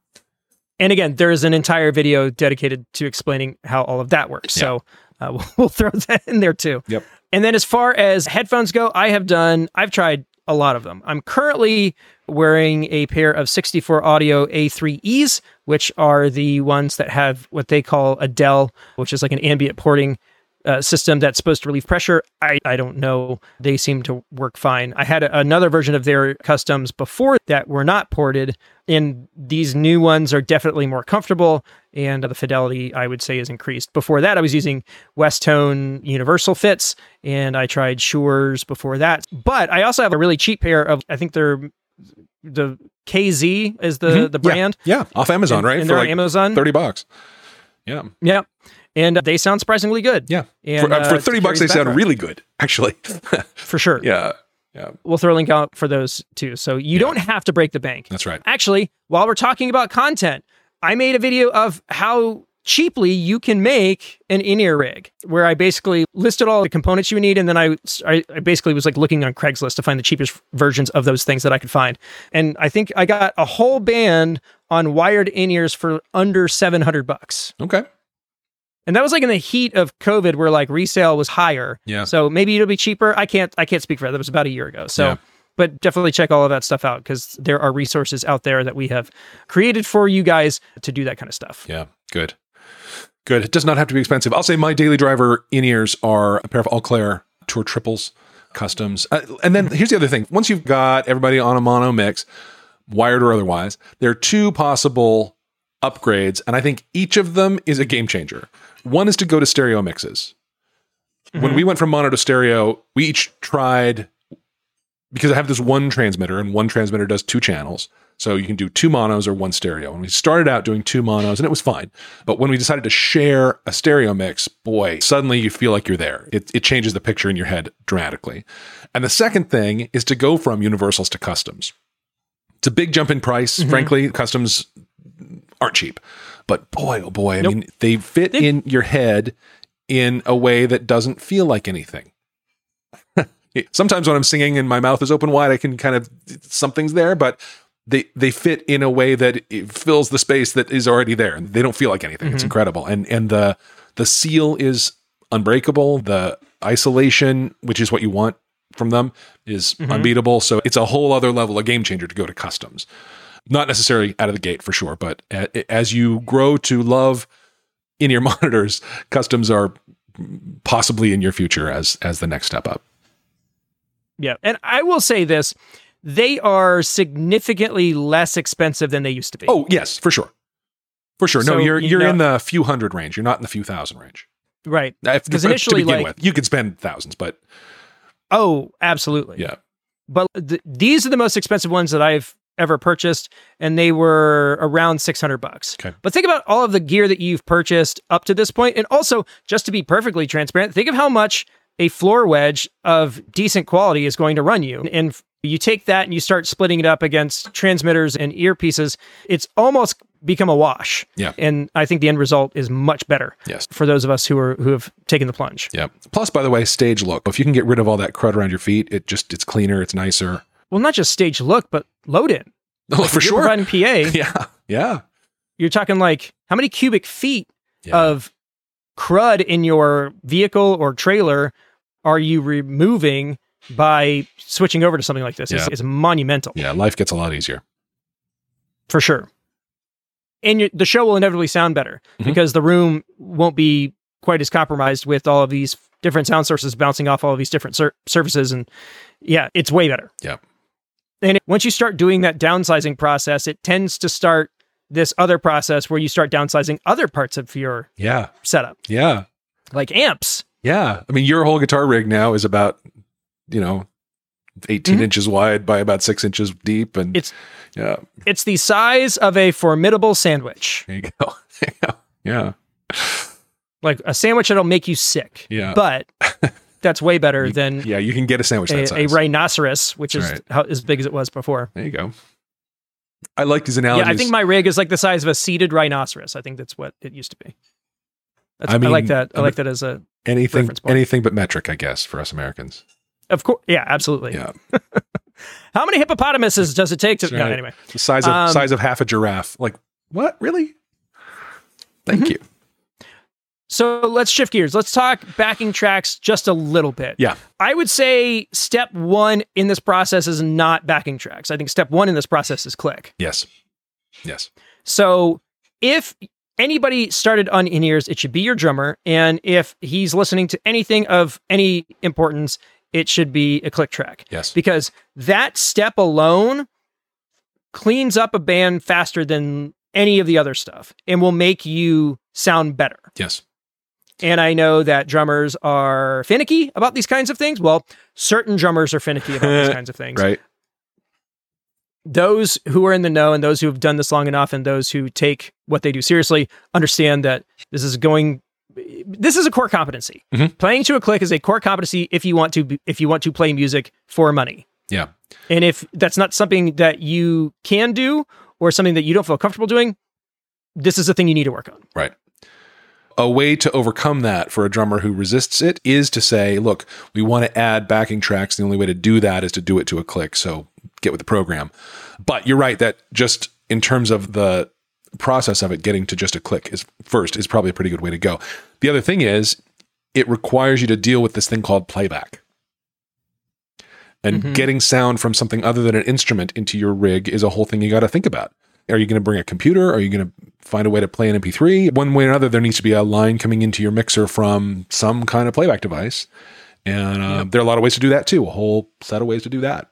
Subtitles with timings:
[0.78, 4.54] And again, there is an entire video dedicated to explaining how all of that works.
[4.54, 4.82] So
[5.20, 6.82] uh, we'll, we'll throw that in there too.
[6.88, 7.04] Yep.
[7.32, 10.82] And then as far as headphones go, I have done, I've tried a lot of
[10.82, 11.02] them.
[11.04, 11.94] I'm currently
[12.30, 17.82] wearing a pair of 64 Audio A3Es, which are the ones that have what they
[17.82, 20.18] call a DEL, which is like an ambient porting
[20.64, 22.22] uh, system that's supposed to relieve pressure.
[22.42, 23.40] I, I don't know.
[23.60, 24.92] They seem to work fine.
[24.96, 29.74] I had a, another version of their customs before that were not ported, and these
[29.74, 31.64] new ones are definitely more comfortable,
[31.94, 33.92] and the fidelity I would say is increased.
[33.92, 34.84] Before that, I was using
[35.16, 39.24] Westone Universal Fits, and I tried Shure's before that.
[39.32, 41.70] But I also have a really cheap pair of I think they're
[42.42, 44.32] the KZ is the Mhm.
[44.32, 44.76] the brand.
[44.84, 45.78] Yeah, off Amazon, and, right?
[45.80, 46.54] And For they're like Amazon.
[46.54, 47.04] 30 bucks.
[47.86, 48.02] Yeah.
[48.22, 48.42] Yeah.
[48.96, 50.26] And uh, they sound surprisingly good.
[50.28, 50.44] Yeah.
[50.64, 52.92] And, for, uh, for uh, 30 bucks they carries sound really good, actually.
[53.54, 54.00] for sure.
[54.02, 54.32] yeah.
[54.74, 56.54] Yeah, We'll throw a link out for those too.
[56.54, 56.98] So you Yeah.
[57.00, 58.06] don't have to break the bank.
[58.08, 58.40] that's right.
[58.46, 60.44] Actually, while we're talking about content,
[60.80, 65.54] I made a video of how cheaply you can make an in-ear rig where I
[65.54, 69.24] basically listed all the components you need and then I, I basically was like looking
[69.24, 71.98] on Craigslist to find the cheapest versions of those things that I could find.
[72.32, 77.54] And I think I got a whole band on wired in-ears for under 700 bucks.
[77.60, 77.82] Okay.
[78.86, 81.78] And that was like in the heat of COVID where like resale was higher.
[81.86, 82.04] Yeah.
[82.04, 83.16] So maybe it'll be cheaper.
[83.18, 84.12] I can't I can't speak for that.
[84.12, 84.86] That was about a year ago.
[84.86, 85.16] So Yeah.
[85.56, 88.74] but definitely check all of that stuff out because there are resources out there that
[88.76, 89.10] we have
[89.48, 91.66] created for you guys to do that kind of stuff.
[91.68, 92.34] Yeah, good.
[93.26, 93.44] Good.
[93.44, 94.32] It does not have to be expensive.
[94.32, 98.12] I'll say my daily driver in ears are a pair of Alclair Tour Triples
[98.52, 99.06] customs.
[99.10, 102.26] Uh, and then here's the other thing once you've got everybody on a mono mix,
[102.88, 105.36] wired or otherwise, there are two possible
[105.82, 106.40] upgrades.
[106.46, 108.48] And I think each of them is a game changer.
[108.82, 110.34] One is to go to stereo mixes.
[111.32, 114.08] When we went from mono to stereo, we each tried
[115.12, 117.88] because I have this one transmitter and one transmitter does two channels.
[118.20, 119.92] So you can do two monos or one stereo.
[119.92, 121.90] And we started out doing two monos and it was fine.
[122.26, 125.96] But when we decided to share a stereo mix, boy, suddenly you feel like you're
[125.96, 126.28] there.
[126.30, 128.44] It, it changes the picture in your head dramatically.
[128.94, 131.72] And the second thing is to go from universals to customs.
[132.58, 133.58] It's a big jump in price.
[133.58, 133.70] Mm-hmm.
[133.70, 134.66] Frankly, customs
[135.62, 135.98] aren't cheap.
[136.46, 137.54] But boy, oh boy, I Nope.
[137.54, 139.34] mean, they fit They- in your head
[139.88, 142.12] in a way that doesn't feel like anything.
[143.72, 146.10] Sometimes when I'm singing and my mouth is open wide, I can kind of
[146.42, 147.40] something's there, but
[147.90, 151.34] they they fit in a way that it fills the space that is already there,
[151.34, 152.32] and they don't feel like anything.
[152.32, 152.46] It's Mhm.
[152.46, 153.56] incredible, and and the
[153.96, 154.92] the seal is
[155.32, 155.98] unbreakable.
[155.98, 158.36] The isolation, which is what you want
[158.76, 159.12] from them,
[159.46, 159.90] is Mhm.
[159.92, 160.40] unbeatable.
[160.40, 162.86] So it's a whole other level, a game changer to go to customs.
[163.48, 165.22] Not necessarily out of the gate for sure, but
[165.68, 167.26] as you grow to love
[167.98, 169.72] in your monitors, customs are
[170.64, 172.82] possibly in your future as as the next step up.
[174.18, 174.36] Yeah.
[174.42, 175.54] And I will say this
[176.02, 179.46] they are significantly less expensive than they used to be.
[179.48, 180.32] Oh yes, for sure,
[181.18, 181.42] for sure.
[181.44, 183.16] no, you're you you're know- in the few hundred range.
[183.16, 184.26] You're not in the few thousand range.
[184.66, 184.94] right.
[185.02, 187.38] If- 'Cause to initially, like- with, you could spend thousands, but
[188.30, 189.38] Oh, absolutely.
[189.40, 189.56] yeah,
[190.08, 194.58] But th- these are the most expensive ones that I've ever purchased, and they were
[194.60, 195.76] around 600 bucks.
[195.80, 195.94] Okay.
[196.02, 198.86] But think about all of the gear that you've purchased up to this point, and
[198.90, 201.46] also just to be perfectly transparent, think of how much
[201.78, 204.82] a floor wedge of decent quality is going to run you.
[204.92, 209.48] And you take that and you start splitting it up against transmitters and earpieces, it's
[209.56, 211.06] almost become a wash.
[211.16, 211.32] Yeah.
[211.38, 214.36] And I think the end result is much better yes, for those of us who
[214.38, 215.70] are who have taken the plunge.
[215.72, 215.86] yeah.
[216.12, 217.26] Plus, by the way, stage look.
[217.26, 219.44] If you can get rid of all that crud around your feet, it just it's
[219.44, 220.42] cleaner, it's nicer.
[220.70, 222.44] Well, not just stage look, but load in.
[222.92, 223.42] Oh, for you're sure.
[223.42, 225.00] Providing PA, Yeah, yeah,
[225.58, 227.48] you're talking like how many cubic feet
[227.84, 227.96] yeah.
[227.96, 228.32] of
[229.00, 231.52] crud in your vehicle or trailer
[232.04, 233.38] are you removing
[233.76, 235.50] by switching over to something like this?
[235.50, 235.68] It's, Yeah.
[235.72, 237.62] it's monumental yeah, life gets a lot easier.
[238.88, 239.28] for sure.
[240.42, 242.24] And you the show will inevitably sound better Mhm.
[242.24, 246.74] because the room won't be quite as compromised with all of these different sound sources
[246.74, 248.50] bouncing off all of these different sur- surfaces.
[248.52, 248.68] And
[249.20, 250.10] yeah, it's way better.
[250.22, 250.36] Yeah.
[251.22, 254.50] And it- once you start doing that downsizing process, it tends to start
[254.90, 259.24] this other process where you start downsizing other parts of your Yeah, setup, yeah,
[259.72, 260.44] like amps.
[260.62, 261.02] yeah.
[261.08, 262.80] I mean, your whole guitar rig now is about
[263.48, 263.86] you know
[264.68, 265.02] 18 Mhm.
[265.02, 267.32] inches wide by about six inches deep, and It's-
[267.76, 267.96] yeah.
[268.26, 270.84] It's the size of a formidable sandwich.
[270.86, 271.34] There you go.
[272.24, 272.32] You.
[272.32, 272.52] Yeah.
[273.82, 275.46] Like a sandwich that'll make you sick.
[275.48, 275.72] Yeah.
[275.74, 276.06] But
[276.82, 280.12] that's way better than Yeah, you can get a sandwich that a, a rhinoceros, which
[280.14, 280.42] That's is right.
[280.50, 281.70] how, as big as it was before.
[281.74, 282.12] There you go.
[283.36, 284.06] I like these analogies.
[284.06, 286.36] Yeah, I think my rig is like the size of a seated rhinoceros.
[286.36, 287.54] I think that's what it used to be.
[288.58, 289.32] That's, I I, like that.
[289.34, 292.84] I like that as a, anything anything but metric, I guess, for us Americans.
[293.30, 293.62] of course.
[293.66, 294.34] Yeah, absolutely.
[294.34, 294.52] Yeah.
[295.72, 297.28] How many hippopotamuses does it take to?
[297.28, 297.72] That's No, anyway.
[297.92, 299.56] The size of Um, size of half a giraffe.
[299.58, 299.76] Like,
[300.10, 300.36] what?
[300.40, 300.74] Really?
[302.04, 302.32] Thank Mm-hmm.
[302.32, 302.38] you.
[303.70, 304.74] So let's shift gears.
[304.74, 307.14] Let's talk backing tracks just a little bit.
[307.18, 307.36] Yeah.
[307.60, 311.52] I would say step one in this process is not backing tracks.
[311.52, 313.14] I think step one in this process is click.
[313.18, 313.46] Yes.
[314.24, 314.50] Yes.
[314.84, 315.40] So
[315.80, 316.16] if
[316.58, 318.98] anybody started on in ears, it should be your drummer.
[319.06, 322.58] And if he's listening to anything of any importance,
[322.92, 324.24] it should be a click track.
[324.30, 324.52] Yes.
[324.52, 326.66] Because that step alone
[327.72, 332.18] cleans up a band faster than any of the other stuff and will make you
[332.32, 332.98] sound better.
[333.16, 333.42] Yes.
[334.22, 337.60] And I know that drummers are finicky about these kinds of things.
[337.60, 340.20] Well, certain drummers are finicky about these kinds of things.
[340.20, 340.40] Right.
[342.04, 344.64] Those who are in the know and those who have done this long enough and
[344.64, 348.40] those who take what they do seriously understand that this is going
[349.04, 350.22] this is a core competency.
[350.32, 350.56] Mhm.
[350.58, 353.22] Playing to a click is a core competency if you want to if you want
[353.24, 354.66] to play music for money.
[354.88, 355.08] Yeah.
[355.48, 358.24] And if that's not something that you can do
[358.60, 359.96] or something that you don't feel comfortable doing,
[360.76, 361.82] this is a thing you need to work on.
[361.94, 362.12] Right.
[363.20, 366.86] A way to overcome that for a drummer who resists it is to say, look,
[367.14, 368.56] we want to add backing tracks.
[368.56, 370.34] The only way to do that is to do it to a click.
[370.34, 370.68] So
[371.02, 371.70] get with the program.
[372.24, 374.70] But you're right that just in terms of the
[375.18, 378.00] process of it, getting to just a click is first is probably a pretty good
[378.00, 378.40] way to go.
[378.80, 379.60] The other thing is
[380.14, 382.40] it requires you to deal with this thing called playback.
[384.24, 384.54] And Mhm.
[384.54, 387.82] getting sound from something other than an instrument into your rig is a whole thing
[387.82, 388.52] you got to think about.
[388.90, 389.92] Are you going to bring a computer?
[389.92, 391.94] Are you going to find a way to play an MP3?
[391.94, 394.86] One way or another, there needs to be a line coming into your mixer from
[394.88, 396.26] some kind of playback device.
[396.86, 399.20] And uh, there are a lot of ways to do that too, a whole set
[399.20, 399.90] of ways to do that.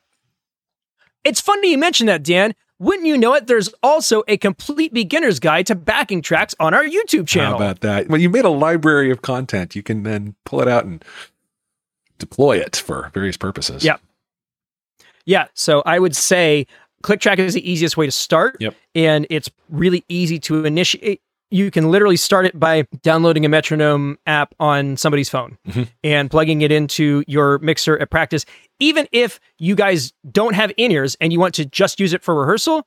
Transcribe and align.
It's 1.25 1.41
funny 1.41 1.71
you 1.73 1.79
mention 1.79 2.07
that, 2.07 2.23
Dan. 2.23 2.55
Wouldn't 2.79 3.07
you 3.07 3.19
know 3.19 3.35
it? 3.35 3.49
There's 3.49 3.75
also 3.83 4.23
a 4.29 4.37
complete 4.37 4.95
beginner's 4.95 5.41
guide 5.41 5.67
to 5.67 5.75
backing 5.75 6.23
tracks 6.23 6.55
on 6.61 6.75
our 6.75 6.85
YouTube 6.85 7.27
channel. 7.27 7.59
How 7.59 7.65
about 7.65 7.81
that? 7.81 8.09
When 8.09 8.21
you 8.21 8.31
made 8.31 8.45
a 8.45 8.51
library 8.51 9.11
of 9.11 9.21
content, 9.21 9.75
you 9.75 9.83
can 9.83 10.05
then 10.05 10.37
pull 10.45 10.61
it 10.61 10.69
out 10.69 10.85
and 10.85 11.05
deploy 12.19 12.59
it 12.59 12.77
for 12.77 13.11
various 13.13 13.37
purposes. 13.37 13.85
Yeah. 13.85 13.97
Yeah, 15.27 15.49
so 15.53 15.83
I 15.85 15.99
would 15.99 16.17
say 16.17 16.67
ClickTrack 17.03 17.39
is 17.39 17.55
the 17.55 17.71
easiest 17.71 17.97
way 17.97 18.07
to 18.07 18.13
start. 18.13 18.57
Yep. 18.61 18.75
And 18.95 19.27
it's 19.31 19.51
really 19.69 20.05
easy 20.09 20.39
to 20.41 20.65
initiate. 20.65 21.21
You 21.51 21.71
can 21.71 21.91
literally 21.91 22.17
start 22.17 22.45
it 22.45 22.59
by 22.61 22.87
downloading 23.03 23.47
a 23.47 23.49
metronome 23.49 24.19
app 24.27 24.55
on 24.61 24.97
somebody's 24.99 25.31
phone 25.31 25.57
Mhm. 25.69 25.89
and 26.05 26.31
plugging 26.31 26.61
it 26.61 26.71
into 26.71 27.25
your 27.27 27.59
mixer 27.61 27.97
at 27.99 28.11
practice. 28.11 28.45
Even 28.81 29.09
if 29.13 29.41
you 29.59 29.75
guys 29.75 30.13
don't 30.31 30.55
have 30.55 30.73
in 30.77 30.93
ears 30.93 31.17
and 31.21 31.33
you 31.33 31.41
want 31.41 31.55
to 31.55 31.65
just 31.65 32.01
use 32.01 32.13
it 32.13 32.23
for 32.23 32.35
rehearsal, 32.35 32.87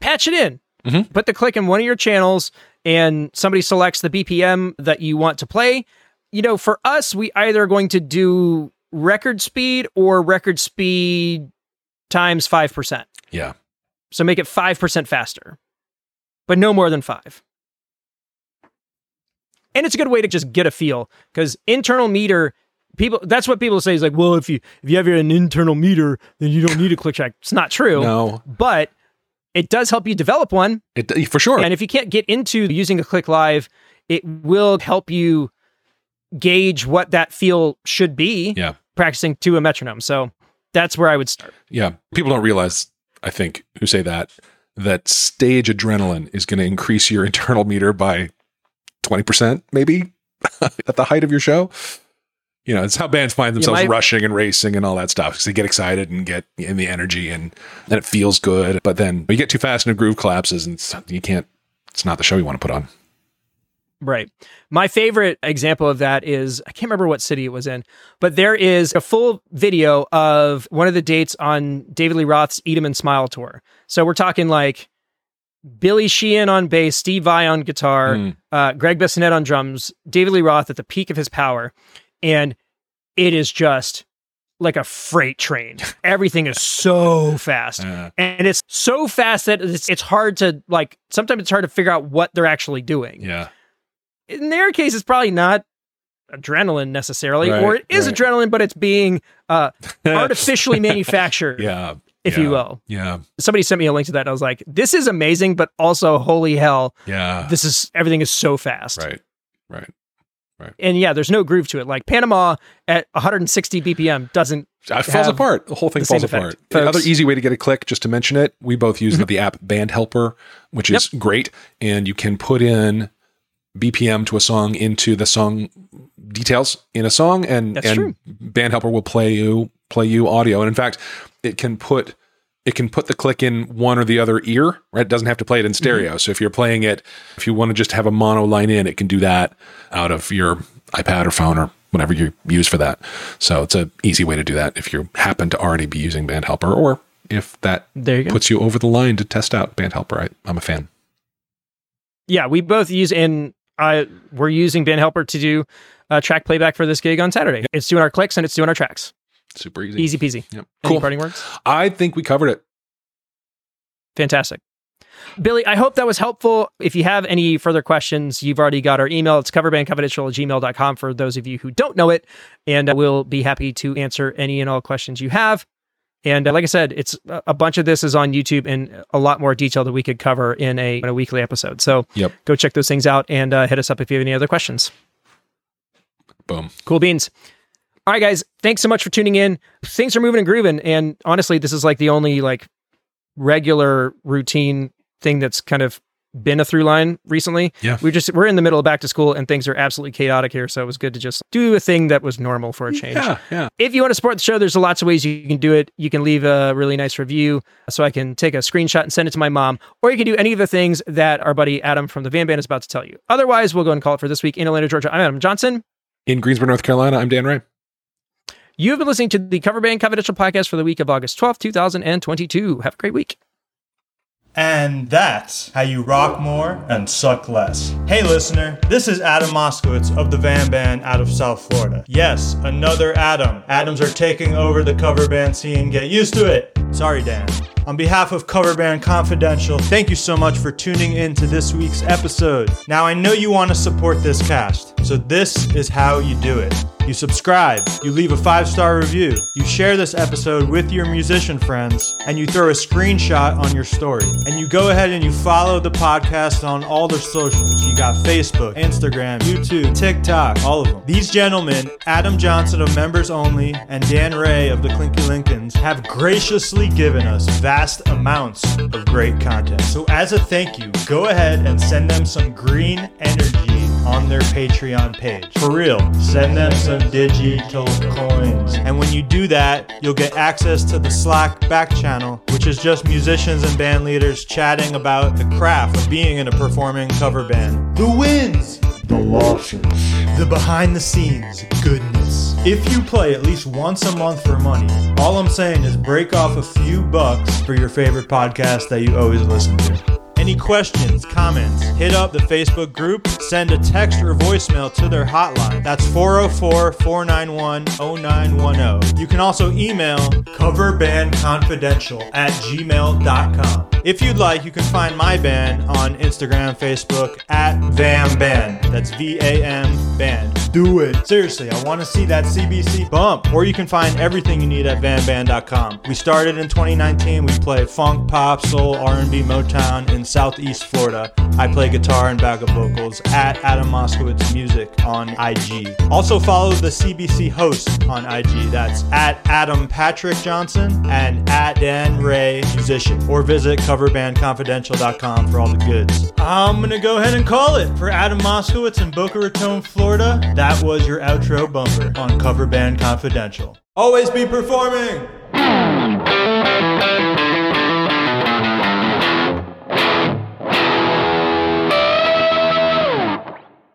patch 0.00 0.28
it 0.28 0.34
in. 0.34 0.60
Mhm. 0.84 1.12
Put 1.12 1.26
the 1.26 1.32
click 1.34 1.56
in 1.56 1.66
one 1.66 1.80
of 1.80 1.86
your 1.86 1.96
channels 1.96 2.52
and 2.84 3.30
somebody 3.34 3.60
selects 3.60 4.02
the 4.02 4.10
BPM 4.10 4.74
that 4.78 5.00
you 5.00 5.16
want 5.16 5.38
to 5.38 5.46
play. 5.46 5.84
You 6.30 6.42
know, 6.42 6.56
for 6.56 6.78
us, 6.84 7.12
we 7.12 7.32
either 7.34 7.62
are 7.62 7.66
going 7.66 7.88
to 7.88 7.98
do 7.98 8.70
record 8.92 9.40
speed 9.42 9.88
or 9.96 10.22
record 10.22 10.60
speed 10.60 11.48
times 12.10 12.46
5%. 12.48 13.04
Yeah. 13.30 13.54
So 14.12 14.24
make 14.24 14.38
it 14.38 14.46
5% 14.46 15.06
faster, 15.06 15.58
but 16.46 16.58
no 16.58 16.72
more 16.72 16.90
than 16.90 17.02
five. 17.02 17.42
And 19.74 19.84
it's 19.84 19.94
a 19.94 19.98
good 19.98 20.08
way 20.08 20.22
to 20.22 20.28
just 20.28 20.52
get 20.52 20.66
a 20.66 20.70
feel 20.70 21.10
because 21.34 21.56
internal 21.66 22.08
meter, 22.08 22.54
people, 22.96 23.20
that's 23.22 23.46
what 23.46 23.60
people 23.60 23.80
say 23.80 23.94
is 23.94 24.02
like, 24.02 24.16
well, 24.16 24.34
if 24.34 24.48
you, 24.48 24.58
if 24.82 24.88
you 24.90 24.96
have 24.96 25.06
an 25.06 25.30
internal 25.30 25.74
meter, 25.74 26.18
then 26.38 26.50
you 26.50 26.66
don't 26.66 26.78
need 26.78 26.92
a 26.92 26.96
click 26.96 27.14
track. 27.16 27.34
It's 27.42 27.52
not 27.52 27.70
true, 27.70 28.00
No, 28.02 28.42
but 28.46 28.90
it 29.52 29.68
does 29.68 29.90
help 29.90 30.06
you 30.06 30.14
develop 30.14 30.52
one. 30.52 30.82
it 30.94 31.28
for 31.30 31.38
sure. 31.38 31.58
And 31.60 31.72
if 31.74 31.80
you 31.82 31.86
can't 31.88 32.08
get 32.10 32.24
into 32.26 32.60
using 32.72 32.98
a 33.00 33.04
click 33.04 33.28
live, 33.28 33.68
it 34.08 34.24
will 34.24 34.78
help 34.78 35.10
you 35.10 35.50
gauge 36.38 36.86
what 36.86 37.10
that 37.10 37.32
feel 37.32 37.76
should 37.84 38.16
be 38.16 38.54
Yeah. 38.56 38.74
practicing 38.94 39.36
to 39.36 39.56
a 39.56 39.60
metronome. 39.60 40.00
So 40.00 40.30
that's 40.76 40.98
where 40.98 41.08
I 41.08 41.16
would 41.16 41.30
start. 41.30 41.54
Yeah. 41.70 41.92
People 42.14 42.30
don't 42.30 42.42
realize, 42.42 42.90
I 43.22 43.30
think, 43.30 43.64
who 43.80 43.86
say 43.86 44.02
that, 44.02 44.30
that 44.76 45.08
stage 45.08 45.68
adrenaline 45.68 46.28
is 46.34 46.44
going 46.44 46.58
to 46.58 46.66
increase 46.66 47.10
your 47.10 47.24
internal 47.24 47.64
meter 47.64 47.94
by 47.94 48.28
20%, 49.04 49.62
maybe 49.72 50.12
at 50.60 50.96
the 50.96 51.04
height 51.04 51.24
of 51.24 51.30
your 51.30 51.40
show. 51.40 51.70
You 52.66 52.74
know, 52.74 52.84
it's 52.84 52.96
how 52.96 53.08
bands 53.08 53.32
find 53.32 53.56
themselves 53.56 53.80
my- 53.80 53.86
rushing 53.86 54.22
and 54.22 54.34
racing 54.34 54.76
and 54.76 54.84
all 54.84 54.96
that 54.96 55.08
stuff 55.08 55.32
because 55.32 55.44
they 55.46 55.52
get 55.54 55.64
excited 55.64 56.10
and 56.10 56.26
get 56.26 56.44
in 56.58 56.76
the 56.76 56.88
energy 56.88 57.30
and 57.30 57.54
then 57.88 57.96
it 57.96 58.04
feels 58.04 58.38
good. 58.38 58.80
But 58.82 58.98
then 58.98 59.24
you 59.30 59.36
get 59.36 59.48
too 59.48 59.58
fast 59.58 59.86
and 59.86 59.92
a 59.92 59.94
groove 59.94 60.16
collapses 60.16 60.66
and 60.66 60.78
you 61.08 61.22
can't, 61.22 61.46
it's 61.90 62.04
not 62.04 62.18
the 62.18 62.24
show 62.24 62.36
you 62.36 62.44
want 62.44 62.60
to 62.60 62.66
put 62.66 62.74
on. 62.74 62.88
Right. 64.00 64.30
My 64.70 64.88
favorite 64.88 65.38
example 65.42 65.88
of 65.88 65.98
that 65.98 66.22
is 66.24 66.62
I 66.66 66.72
can't 66.72 66.90
remember 66.90 67.08
what 67.08 67.22
city 67.22 67.44
it 67.46 67.48
was 67.52 67.66
in, 67.66 67.82
but 68.20 68.36
there 68.36 68.54
is 68.54 68.92
a 68.94 69.00
full 69.00 69.42
video 69.52 70.04
of 70.12 70.66
one 70.70 70.86
of 70.86 70.94
the 70.94 71.00
dates 71.02 71.34
on 71.40 71.82
David 71.92 72.16
Lee 72.18 72.24
Roth's 72.24 72.60
Eat 72.66 72.76
'em 72.76 72.84
and 72.84 72.96
Smile 72.96 73.26
tour. 73.28 73.62
So 73.86 74.04
we're 74.04 74.12
talking 74.14 74.48
like 74.48 74.88
Billy 75.78 76.08
Sheehan 76.08 76.48
on 76.48 76.68
bass, 76.68 76.96
Steve 76.96 77.24
Vai 77.24 77.46
on 77.46 77.62
guitar, 77.62 78.14
Mm. 78.14 78.36
uh, 78.52 78.72
Gregg 78.74 78.98
Bissonette 78.98 79.32
on 79.32 79.42
drums, 79.42 79.92
David 80.08 80.32
Lee 80.32 80.42
Roth 80.42 80.70
at 80.70 80.76
the 80.76 80.84
peak 80.84 81.10
of 81.10 81.16
his 81.16 81.28
power. 81.28 81.72
And 82.22 82.54
it 83.16 83.32
is 83.34 83.50
just 83.50 84.04
like 84.60 84.76
a 84.76 84.84
freight 84.84 85.38
train. 85.38 85.78
Everything 86.04 86.46
is 86.46 86.60
so 86.60 87.36
fast. 87.38 87.84
Uh, 87.84 88.10
And 88.16 88.46
it's 88.46 88.62
so 88.68 89.08
fast 89.08 89.46
that 89.46 89.60
it's, 89.60 89.88
it's 89.88 90.02
hard 90.02 90.36
to 90.38 90.62
like, 90.68 90.98
sometimes 91.10 91.40
it's 91.40 91.50
hard 91.50 91.64
to 91.64 91.68
figure 91.68 91.90
out 91.92 92.04
what 92.04 92.30
they're 92.34 92.46
actually 92.46 92.82
doing 92.82 93.20
yeah. 93.22 93.48
In 94.28 94.50
their 94.50 94.72
case, 94.72 94.94
it's 94.94 95.04
probably 95.04 95.30
not 95.30 95.64
adrenaline 96.32 96.88
necessarily, 96.88 97.50
or 97.52 97.76
it 97.76 97.86
is 97.88 98.06
right. 98.06 98.14
adrenaline, 98.14 98.50
but 98.50 98.60
it's 98.60 98.74
being 98.74 99.22
uh, 99.48 99.70
artificially 100.04 100.80
manufactured, 100.80 101.60
yeah. 101.60 101.94
if 102.24 102.36
yeah, 102.36 102.42
you 102.42 102.50
will. 102.50 102.80
Yeah. 102.88 103.18
Somebody 103.38 103.62
sent 103.62 103.78
me 103.78 103.86
a 103.86 103.92
link 103.92 104.06
to 104.06 104.12
that. 104.12 104.20
And 104.20 104.28
I 104.28 104.32
was 104.32 104.42
like, 104.42 104.62
this 104.66 104.92
is 104.94 105.06
amazing, 105.06 105.54
but 105.54 105.70
also, 105.78 106.18
holy 106.18 106.56
hell, 106.56 106.94
Yeah. 107.06 107.46
this 107.48 107.64
is 107.64 107.90
everything 107.94 108.20
is 108.20 108.30
so 108.30 108.56
fast. 108.56 108.98
right. 108.98 109.20
Right. 109.68 109.90
Right. 110.58 110.72
And 110.78 110.98
yeah, 110.98 111.12
there's 111.12 111.30
no 111.30 111.44
groove 111.44 111.68
to 111.68 111.80
it. 111.80 111.86
Like 111.86 112.06
Panama 112.06 112.56
at 112.88 113.08
160 113.12 113.82
BPM 113.82 114.32
doesn't. 114.32 114.66
It 114.88 115.02
falls 115.02 115.28
apart. 115.28 115.66
The 115.66 115.74
whole 115.74 115.90
thing 115.90 116.00
the 116.00 116.06
falls 116.06 116.24
effect. 116.24 116.40
apart. 116.42 116.70
The 116.70 116.88
other 116.88 117.00
easy 117.00 117.26
way 117.26 117.34
to 117.34 117.42
get 117.42 117.52
a 117.52 117.58
click, 117.58 117.84
just 117.84 118.00
to 118.02 118.08
mention 118.08 118.38
it, 118.38 118.54
we 118.62 118.74
both 118.74 119.02
use 119.02 119.18
the 119.18 119.38
app 119.38 119.58
BandHelper, 119.58 120.34
which 120.70 120.90
is 120.90 121.08
great, 121.08 121.50
and 121.82 122.08
you 122.08 122.14
can 122.14 122.38
put 122.38 122.62
in 122.62 123.10
BPM 123.78 124.26
to 124.26 124.36
a 124.36 124.40
song 124.40 124.74
into 124.74 125.16
the 125.16 125.26
song 125.26 125.68
details 126.28 126.84
in 126.94 127.04
a 127.04 127.10
song, 127.10 127.44
and 127.44 127.76
That's 127.76 127.86
and 127.86 127.96
true. 127.96 128.14
BandHelper 128.42 128.90
will 128.90 129.02
play 129.02 129.32
you 129.32 129.70
play 129.88 130.06
you 130.06 130.28
audio, 130.28 130.60
and 130.60 130.68
in 130.68 130.74
fact, 130.74 130.98
it 131.42 131.56
can 131.56 131.76
put 131.76 132.14
it 132.64 132.74
can 132.74 132.88
put 132.88 133.06
the 133.06 133.14
click 133.14 133.42
in 133.42 133.64
one 133.76 133.96
or 133.96 134.04
the 134.04 134.18
other 134.18 134.40
ear, 134.44 134.80
right? 134.92 135.02
It 135.02 135.08
doesn't 135.08 135.28
have 135.28 135.36
to 135.36 135.44
play 135.44 135.60
it 135.60 135.64
in 135.64 135.72
stereo. 135.72 136.10
Mm-hmm. 136.10 136.18
So 136.18 136.32
if 136.32 136.40
you're 136.40 136.50
playing 136.50 136.82
it, 136.82 137.00
if 137.36 137.46
you 137.46 137.54
want 137.54 137.70
to 137.70 137.74
just 137.74 137.92
have 137.92 138.06
a 138.06 138.10
mono 138.10 138.44
line 138.44 138.70
in, 138.70 138.88
it 138.88 138.96
can 138.96 139.06
do 139.06 139.20
that 139.20 139.54
out 139.92 140.10
of 140.10 140.32
your 140.32 140.56
iPad 140.92 141.26
or 141.26 141.30
phone 141.30 141.58
or 141.58 141.70
whatever 141.92 142.12
you 142.12 142.32
use 142.46 142.66
for 142.66 142.76
that. 142.76 142.98
So 143.38 143.62
it's 143.62 143.76
an 143.76 143.92
easy 144.02 144.24
way 144.24 144.34
to 144.34 144.42
do 144.42 144.54
that 144.54 144.76
if 144.76 144.92
you 144.92 145.08
happen 145.14 145.48
to 145.50 145.58
already 145.58 145.86
be 145.86 146.00
using 146.00 146.26
BandHelper 146.26 146.76
or 146.76 146.98
if 147.30 147.58
that 147.60 147.88
there 147.94 148.20
you 148.20 148.30
puts 148.30 148.50
you 148.50 148.58
over 148.60 148.78
the 148.78 148.86
line 148.88 149.16
to 149.16 149.24
test 149.24 149.54
out 149.54 149.76
BandHelper. 149.76 150.18
I, 150.18 150.28
I'm 150.44 150.58
a 150.58 150.60
fan. 150.60 150.88
Yeah, 152.26 152.48
we 152.48 152.60
both 152.60 152.90
use 152.90 153.12
and 153.12 153.54
I 153.78 154.06
we're 154.32 154.48
using 154.48 154.84
BandHelper 154.84 155.26
to 155.28 155.38
do 155.38 155.64
uh, 156.10 156.20
track 156.20 156.44
playback 156.44 156.76
for 156.76 156.86
this 156.86 157.00
gig 157.00 157.20
on 157.20 157.32
Saturday. 157.32 157.66
It's 157.72 157.88
doing 157.88 158.02
our 158.02 158.10
clicks 158.10 158.36
and 158.36 158.44
it's 158.44 158.54
doing 158.54 158.68
our 158.68 158.74
tracks. 158.74 159.12
Super 159.54 159.82
easy. 159.82 160.02
Easy 160.02 160.18
peasy. 160.18 160.44
Yep. 160.52 160.66
Any 160.84 160.92
Cool. 160.92 161.00
parting 161.00 161.18
words? 161.18 161.42
I 161.64 161.88
think 161.88 162.14
we 162.16 162.22
covered 162.22 162.48
it. 162.48 162.62
Fantastic. 164.16 164.60
Billy, 165.40 165.64
I 165.66 165.76
hope 165.76 165.94
that 165.96 166.06
was 166.06 166.18
helpful. 166.18 166.70
If 166.78 166.94
you 166.94 167.04
have 167.04 167.24
any 167.26 167.56
further 167.58 167.82
questions, 167.82 168.42
you've 168.42 168.58
already 168.58 168.80
got 168.80 169.00
our 169.00 169.08
email. 169.08 169.38
It's 169.38 169.50
coverbandconfidential 169.50 170.28
at 170.28 170.34
gmail.com 170.34 170.96
for 170.96 171.12
those 171.14 171.36
of 171.36 171.46
you 171.46 171.58
who 171.58 171.70
don't 171.70 171.96
know 171.96 172.10
it. 172.10 172.26
And 172.66 172.88
uh, 172.90 172.94
we'll 172.94 173.24
be 173.24 173.42
happy 173.42 173.72
to 173.74 173.94
answer 173.96 174.34
any 174.36 174.60
and 174.60 174.68
all 174.70 174.80
questions 174.80 175.20
you 175.20 175.30
have. 175.30 175.66
And 176.26 176.46
uh, 176.48 176.52
like 176.52 176.64
I 176.64 176.66
said, 176.66 176.92
it's 176.96 177.16
a 177.28 177.54
bunch 177.54 177.78
of 177.78 177.84
this 177.86 178.02
is 178.04 178.14
on 178.14 178.32
YouTube 178.32 178.66
in 178.66 179.02
a 179.14 179.18
lot 179.18 179.40
more 179.40 179.54
detail 179.54 179.84
that 179.84 179.92
we 179.92 180.02
could 180.02 180.18
cover 180.18 180.52
in 180.54 180.78
a, 180.78 180.98
in 180.98 181.04
a 181.04 181.14
weekly 181.14 181.40
episode. 181.40 181.80
So 181.80 182.04
Yep. 182.14 182.32
go 182.44 182.56
check 182.56 182.72
those 182.72 182.88
things 182.88 183.06
out 183.06 183.24
and 183.28 183.54
uh, 183.54 183.66
hit 183.68 183.78
us 183.78 183.90
up 183.90 184.00
if 184.00 184.10
you 184.10 184.16
have 184.18 184.22
any 184.22 184.34
other 184.34 184.48
questions. 184.48 184.90
Boom. 186.46 186.70
Cool 186.84 186.98
beans. 187.00 187.30
All 188.06 188.12
right, 188.12 188.20
guys. 188.20 188.44
Thanks 188.62 188.82
so 188.82 188.88
much 188.88 189.02
for 189.02 189.10
tuning 189.10 189.36
in. 189.36 189.58
Things 189.84 190.14
are 190.16 190.20
moving 190.20 190.38
and 190.38 190.46
grooving, 190.46 190.78
and 190.80 191.16
honestly, 191.24 191.58
this 191.58 191.72
is 191.72 191.84
like 191.84 191.98
the 191.98 192.10
only 192.10 192.40
like 192.40 192.68
regular 193.36 194.14
routine 194.22 194.90
thing 195.20 195.38
that's 195.40 195.60
kind 195.60 195.82
of 195.82 196.00
been 196.42 196.60
a 196.60 196.64
through 196.64 196.84
line 196.84 197.18
recently. 197.26 197.72
Yeah. 197.82 197.98
We 198.02 198.10
just 198.10 198.32
we're 198.32 198.46
in 198.46 198.56
the 198.56 198.62
middle 198.62 198.78
of 198.78 198.84
back 198.84 199.00
to 199.00 199.08
school 199.08 199.32
and 199.32 199.48
things 199.48 199.66
are 199.68 199.74
absolutely 199.74 200.12
chaotic 200.12 200.52
here, 200.52 200.68
so 200.68 200.82
it 200.82 200.86
was 200.86 200.96
good 200.96 201.14
to 201.14 201.20
just 201.20 201.42
do 201.50 201.74
a 201.74 201.80
thing 201.80 202.08
that 202.08 202.22
was 202.22 202.38
normal 202.38 202.72
for 202.72 202.88
a 202.88 202.92
change. 202.92 203.16
Yeah. 203.16 203.38
Yeah. 203.50 203.68
If 203.78 203.94
you 203.94 204.02
want 204.02 204.10
to 204.10 204.14
support 204.14 204.36
the 204.36 204.42
show, 204.42 204.58
there's 204.58 204.76
lots 204.76 205.02
of 205.02 205.06
ways 205.06 205.24
you 205.24 205.46
can 205.46 205.58
do 205.58 205.72
it. 205.72 205.90
You 205.96 206.10
can 206.10 206.22
leave 206.22 206.44
a 206.44 206.74
really 206.74 206.96
nice 206.96 207.18
review 207.18 207.62
so 207.88 208.04
I 208.04 208.10
can 208.10 208.34
take 208.34 208.54
a 208.54 208.58
screenshot 208.58 209.02
and 209.02 209.12
send 209.12 209.28
it 209.28 209.32
to 209.32 209.38
my 209.38 209.48
mom, 209.48 209.78
or 210.02 210.10
you 210.10 210.16
can 210.16 210.26
do 210.26 210.36
any 210.36 210.52
of 210.52 210.58
the 210.58 210.66
things 210.66 211.02
that 211.06 211.44
our 211.44 211.54
buddy 211.54 211.82
Adam 211.82 212.08
from 212.08 212.22
the 212.22 212.30
Van 212.30 212.46
Band 212.46 212.58
is 212.58 212.66
about 212.66 212.82
to 212.82 212.88
tell 212.88 213.04
you. 213.04 213.18
Otherwise, 213.28 213.74
we'll 213.74 213.84
go 213.84 213.92
and 213.92 214.02
call 214.02 214.14
it 214.14 214.20
for 214.20 214.28
this 214.28 214.42
week 214.42 214.56
in 214.56 214.66
Atlanta, 214.66 214.88
Georgia. 214.88 215.12
I'm 215.12 215.20
Adam 215.20 215.40
Johnson. 215.40 215.84
In 216.26 216.40
Greensboro, 216.40 216.68
North 216.68 216.82
Carolina, 216.82 217.18
I'm 217.18 217.28
Dan 217.28 217.44
Ray. 217.44 217.60
You 218.78 218.90
have 218.90 218.98
been 218.98 219.08
listening 219.08 219.30
to 219.30 219.38
the 219.38 219.60
Cover 219.60 219.80
Band 219.80 220.00
Confidential 220.00 220.34
podcast 220.34 220.68
for 220.68 220.76
the 220.76 220.84
week 220.84 221.00
of 221.00 221.08
August 221.08 221.40
12th, 221.40 221.58
2022. 221.58 222.80
Have 222.80 222.94
a 222.94 222.96
great 222.98 223.14
week. 223.14 223.38
And 224.56 225.08
that's 225.10 225.70
how 225.72 225.82
you 225.82 226.02
rock 226.02 226.40
more 226.40 226.82
and 226.88 227.08
suck 227.08 227.48
less. 227.48 227.94
Hey, 228.08 228.22
listener, 228.22 228.78
this 228.88 229.06
is 229.06 229.20
Adam 229.20 229.50
Moskowitz 229.50 230.16
of 230.16 230.30
the 230.30 230.38
Van 230.38 230.70
Band 230.70 231.02
out 231.02 231.20
of 231.20 231.30
South 231.30 231.66
Florida. 231.68 232.02
Yes, 232.08 232.54
another 232.64 233.16
Adam. 233.18 233.62
Adams 233.68 234.00
are 234.00 234.08
taking 234.08 234.54
over 234.54 234.82
the 234.82 234.94
cover 234.94 235.28
band 235.28 235.54
scene. 235.54 235.90
Get 235.90 236.08
used 236.08 236.32
to 236.34 236.46
it. 236.46 236.76
Sorry, 236.90 237.22
Dan. 237.22 237.46
On 237.86 237.96
behalf 237.96 238.32
of 238.32 238.46
Cover 238.46 238.74
Band 238.74 239.02
Confidential, 239.02 239.78
thank 239.78 240.08
you 240.08 240.16
so 240.16 240.36
much 240.36 240.58
for 240.58 240.72
tuning 240.72 241.12
in 241.12 241.34
to 241.34 241.46
this 241.46 241.74
week's 241.74 242.02
episode. 242.02 242.70
Now, 242.88 243.04
I 243.04 243.14
know 243.14 243.32
you 243.32 243.50
want 243.50 243.68
to 243.68 243.76
support 243.76 244.22
this 244.22 244.40
cast, 244.48 245.04
so 245.04 245.16
this 245.16 245.72
is 245.74 245.88
how 245.88 246.18
you 246.18 246.34
do 246.40 246.58
it. 246.58 246.74
You 247.06 247.14
subscribe, 247.14 247.88
you 248.02 248.10
leave 248.10 248.32
a 248.32 248.36
five 248.36 248.66
star 248.66 248.98
review, 248.98 249.36
you 249.54 249.64
share 249.64 249.96
this 249.96 250.12
episode 250.12 250.68
with 250.68 250.90
your 250.90 251.06
musician 251.06 251.56
friends, 251.56 252.16
and 252.26 252.36
you 252.36 252.48
throw 252.48 252.70
a 252.70 252.72
screenshot 252.72 253.56
on 253.56 253.72
your 253.72 253.84
story. 253.84 254.24
And 254.48 254.58
you 254.58 254.66
go 254.66 254.90
ahead 254.90 255.10
and 255.10 255.22
you 255.22 255.30
follow 255.30 255.78
the 255.78 255.92
podcast 255.92 256.66
on 256.66 256.82
all 256.82 257.06
their 257.06 257.20
socials. 257.20 257.86
You 257.86 257.94
got 257.94 258.16
Facebook, 258.26 258.74
Instagram, 258.74 259.38
YouTube, 259.42 259.96
TikTok, 259.96 260.64
all 260.64 260.80
of 260.80 260.88
them. 260.88 261.02
These 261.06 261.30
gentlemen, 261.30 261.88
Adam 262.06 262.36
Johnson 262.38 262.82
of 262.82 262.92
Members 262.96 263.30
Only 263.30 263.72
and 263.88 264.02
Dan 264.08 264.34
Ray 264.34 264.70
of 264.70 264.82
the 264.82 264.88
Clinky 264.88 265.22
Lincolns, 265.28 265.74
have 265.74 266.02
graciously 266.08 266.88
given 266.88 267.24
us 267.24 267.48
vast 267.60 268.02
amounts 268.08 268.64
of 268.78 269.04
great 269.04 269.38
content. 269.40 269.82
So, 269.82 270.06
as 270.08 270.32
a 270.32 270.40
thank 270.40 270.80
you, 270.80 270.90
go 271.06 271.26
ahead 271.26 271.64
and 271.66 271.80
send 271.80 272.10
them 272.10 272.26
some 272.26 272.52
green 272.52 272.98
energy 273.20 273.85
on 274.06 274.28
their 274.28 274.40
Patreon 274.40 275.18
page. 275.18 275.52
For 275.58 275.70
real, 275.70 275.98
send 276.14 276.56
them 276.56 276.72
some 276.72 277.10
digital 277.10 277.86
coins. 278.14 278.76
And 278.76 278.98
when 278.98 279.12
you 279.12 279.22
do 279.22 279.46
that, 279.48 279.98
you'll 280.02 280.14
get 280.14 280.36
access 280.36 280.84
to 280.84 280.98
the 280.98 281.10
Slack 281.10 281.60
back 281.68 281.94
channel, 281.94 282.40
which 282.50 282.66
is 282.66 282.78
just 282.78 283.06
musicians 283.06 283.62
and 283.62 283.76
band 283.76 284.04
leaders 284.04 284.44
chatting 284.44 284.94
about 284.94 285.36
the 285.36 285.44
craft 285.58 285.96
of 285.96 286.08
being 286.08 286.38
in 286.38 286.48
a 286.48 286.52
performing 286.52 287.08
cover 287.10 287.46
band. 287.46 287.96
The 287.96 288.08
wins! 288.08 288.80
the 289.06 289.18
losses. 289.18 289.82
The 290.38 290.46
behind 290.48 290.94
the 290.96 291.00
scenes 291.00 291.64
goodness. 291.82 292.54
If 292.66 292.92
you 292.92 293.00
play 293.02 293.34
at 293.34 293.42
least 293.42 293.66
once 293.66 294.02
a 294.02 294.16
month 294.16 294.42
for 294.42 294.58
money, 294.58 295.14
all 295.18 295.38
I'm 295.38 295.48
saying 295.48 295.84
is 295.84 295.96
break 295.96 296.34
off 296.34 296.56
a 296.56 296.62
few 296.62 297.02
bucks 297.02 297.60
for 297.62 297.74
your 297.74 297.88
favorite 297.88 298.28
podcast 298.28 298.88
that 298.88 299.02
you 299.02 299.16
always 299.16 299.42
listen 299.42 299.76
to. 299.78 300.25
Any 300.46 300.54
questions, 300.54 301.24
comments, 301.24 301.82
hit 301.98 302.14
up 302.14 302.30
the 302.30 302.38
Facebook 302.38 302.92
group, 302.92 303.26
send 303.26 303.72
a 303.72 303.78
text 303.78 304.22
or 304.22 304.32
voicemail 304.32 304.94
to 304.94 305.08
their 305.08 305.24
hotline. 305.24 305.82
That's 305.82 306.06
404 306.12 306.92
491 306.92 307.84
0910. 308.22 309.16
You 309.16 309.26
can 309.26 309.40
also 309.40 309.72
email 309.72 310.20
coverbandconfidential 310.20 312.30
at 312.32 312.52
gmail.com. 312.52 313.88
If 314.04 314.22
you'd 314.22 314.38
like, 314.38 314.64
you 314.64 314.70
can 314.70 314.84
find 314.84 315.16
my 315.16 315.36
band 315.36 315.82
on 315.82 316.14
Instagram, 316.18 316.78
Facebook 316.78 317.40
at 317.48 317.80
VAM 317.94 318.38
Band. 318.38 318.84
That's 318.94 319.10
V 319.16 319.40
A 319.40 319.64
M 319.64 320.16
Band. 320.16 320.65
Do 320.76 321.00
it. 321.00 321.26
Seriously, 321.26 321.70
I 321.70 321.82
want 321.84 322.02
to 322.02 322.06
see 322.06 322.26
that 322.26 322.44
CBC 322.44 323.08
bump. 323.08 323.50
Or 323.54 323.64
you 323.64 323.72
can 323.72 323.86
find 323.86 324.14
everything 324.20 324.60
you 324.60 324.66
need 324.66 324.84
at 324.84 325.02
vanband.com. 325.02 326.02
We 326.06 326.14
started 326.14 326.58
in 326.58 326.68
2019. 326.68 327.46
We 327.46 327.58
play 327.60 327.86
funk, 327.86 328.28
pop, 328.28 328.60
soul, 328.60 328.94
R&B, 328.94 329.40
Motown 329.40 330.06
in 330.12 330.22
Southeast 330.22 330.84
Florida. 330.84 331.32
I 331.58 331.66
play 331.66 331.88
guitar 331.88 332.28
and 332.28 332.38
backup 332.38 332.68
vocals 332.70 333.22
at 333.28 333.56
Adam 333.64 333.88
Moskowitz 333.88 334.52
Music 334.52 334.92
on 335.06 335.30
IG. 335.40 335.96
Also 336.10 336.38
follow 336.38 336.72
the 336.72 336.88
CBC 336.88 337.50
host 337.50 338.06
on 338.06 338.26
IG. 338.26 338.70
That's 338.70 339.04
at 339.04 339.40
Adam 339.46 339.88
Patrick 339.88 340.36
Johnson 340.38 340.92
and 341.06 341.48
at 341.48 341.80
Dan 341.80 342.22
Ray 342.22 342.60
Musician. 342.74 343.26
Or 343.30 343.40
visit 343.40 343.78
coverbandconfidential.com 343.78 345.48
for 345.48 345.60
all 345.60 345.68
the 345.68 345.82
goods. 345.86 346.34
I'm 346.36 346.82
gonna 346.82 347.00
go 347.00 347.16
ahead 347.16 347.32
and 347.32 347.46
call 347.46 347.76
it 347.76 347.96
for 347.96 348.10
Adam 348.10 348.38
Moskowitz 348.40 349.00
in 349.00 349.10
Boca 349.10 349.38
Raton, 349.38 349.80
Florida 349.80 350.38
that 350.66 350.82
was 350.82 351.06
your 351.06 351.20
outro 351.20 351.72
bumper 351.72 352.12
on 352.18 352.40
Cover 352.40 352.66
Band 352.66 352.98
Confidential. 352.98 353.78
Always 353.94 354.30
be 354.30 354.44
performing! 354.46 355.28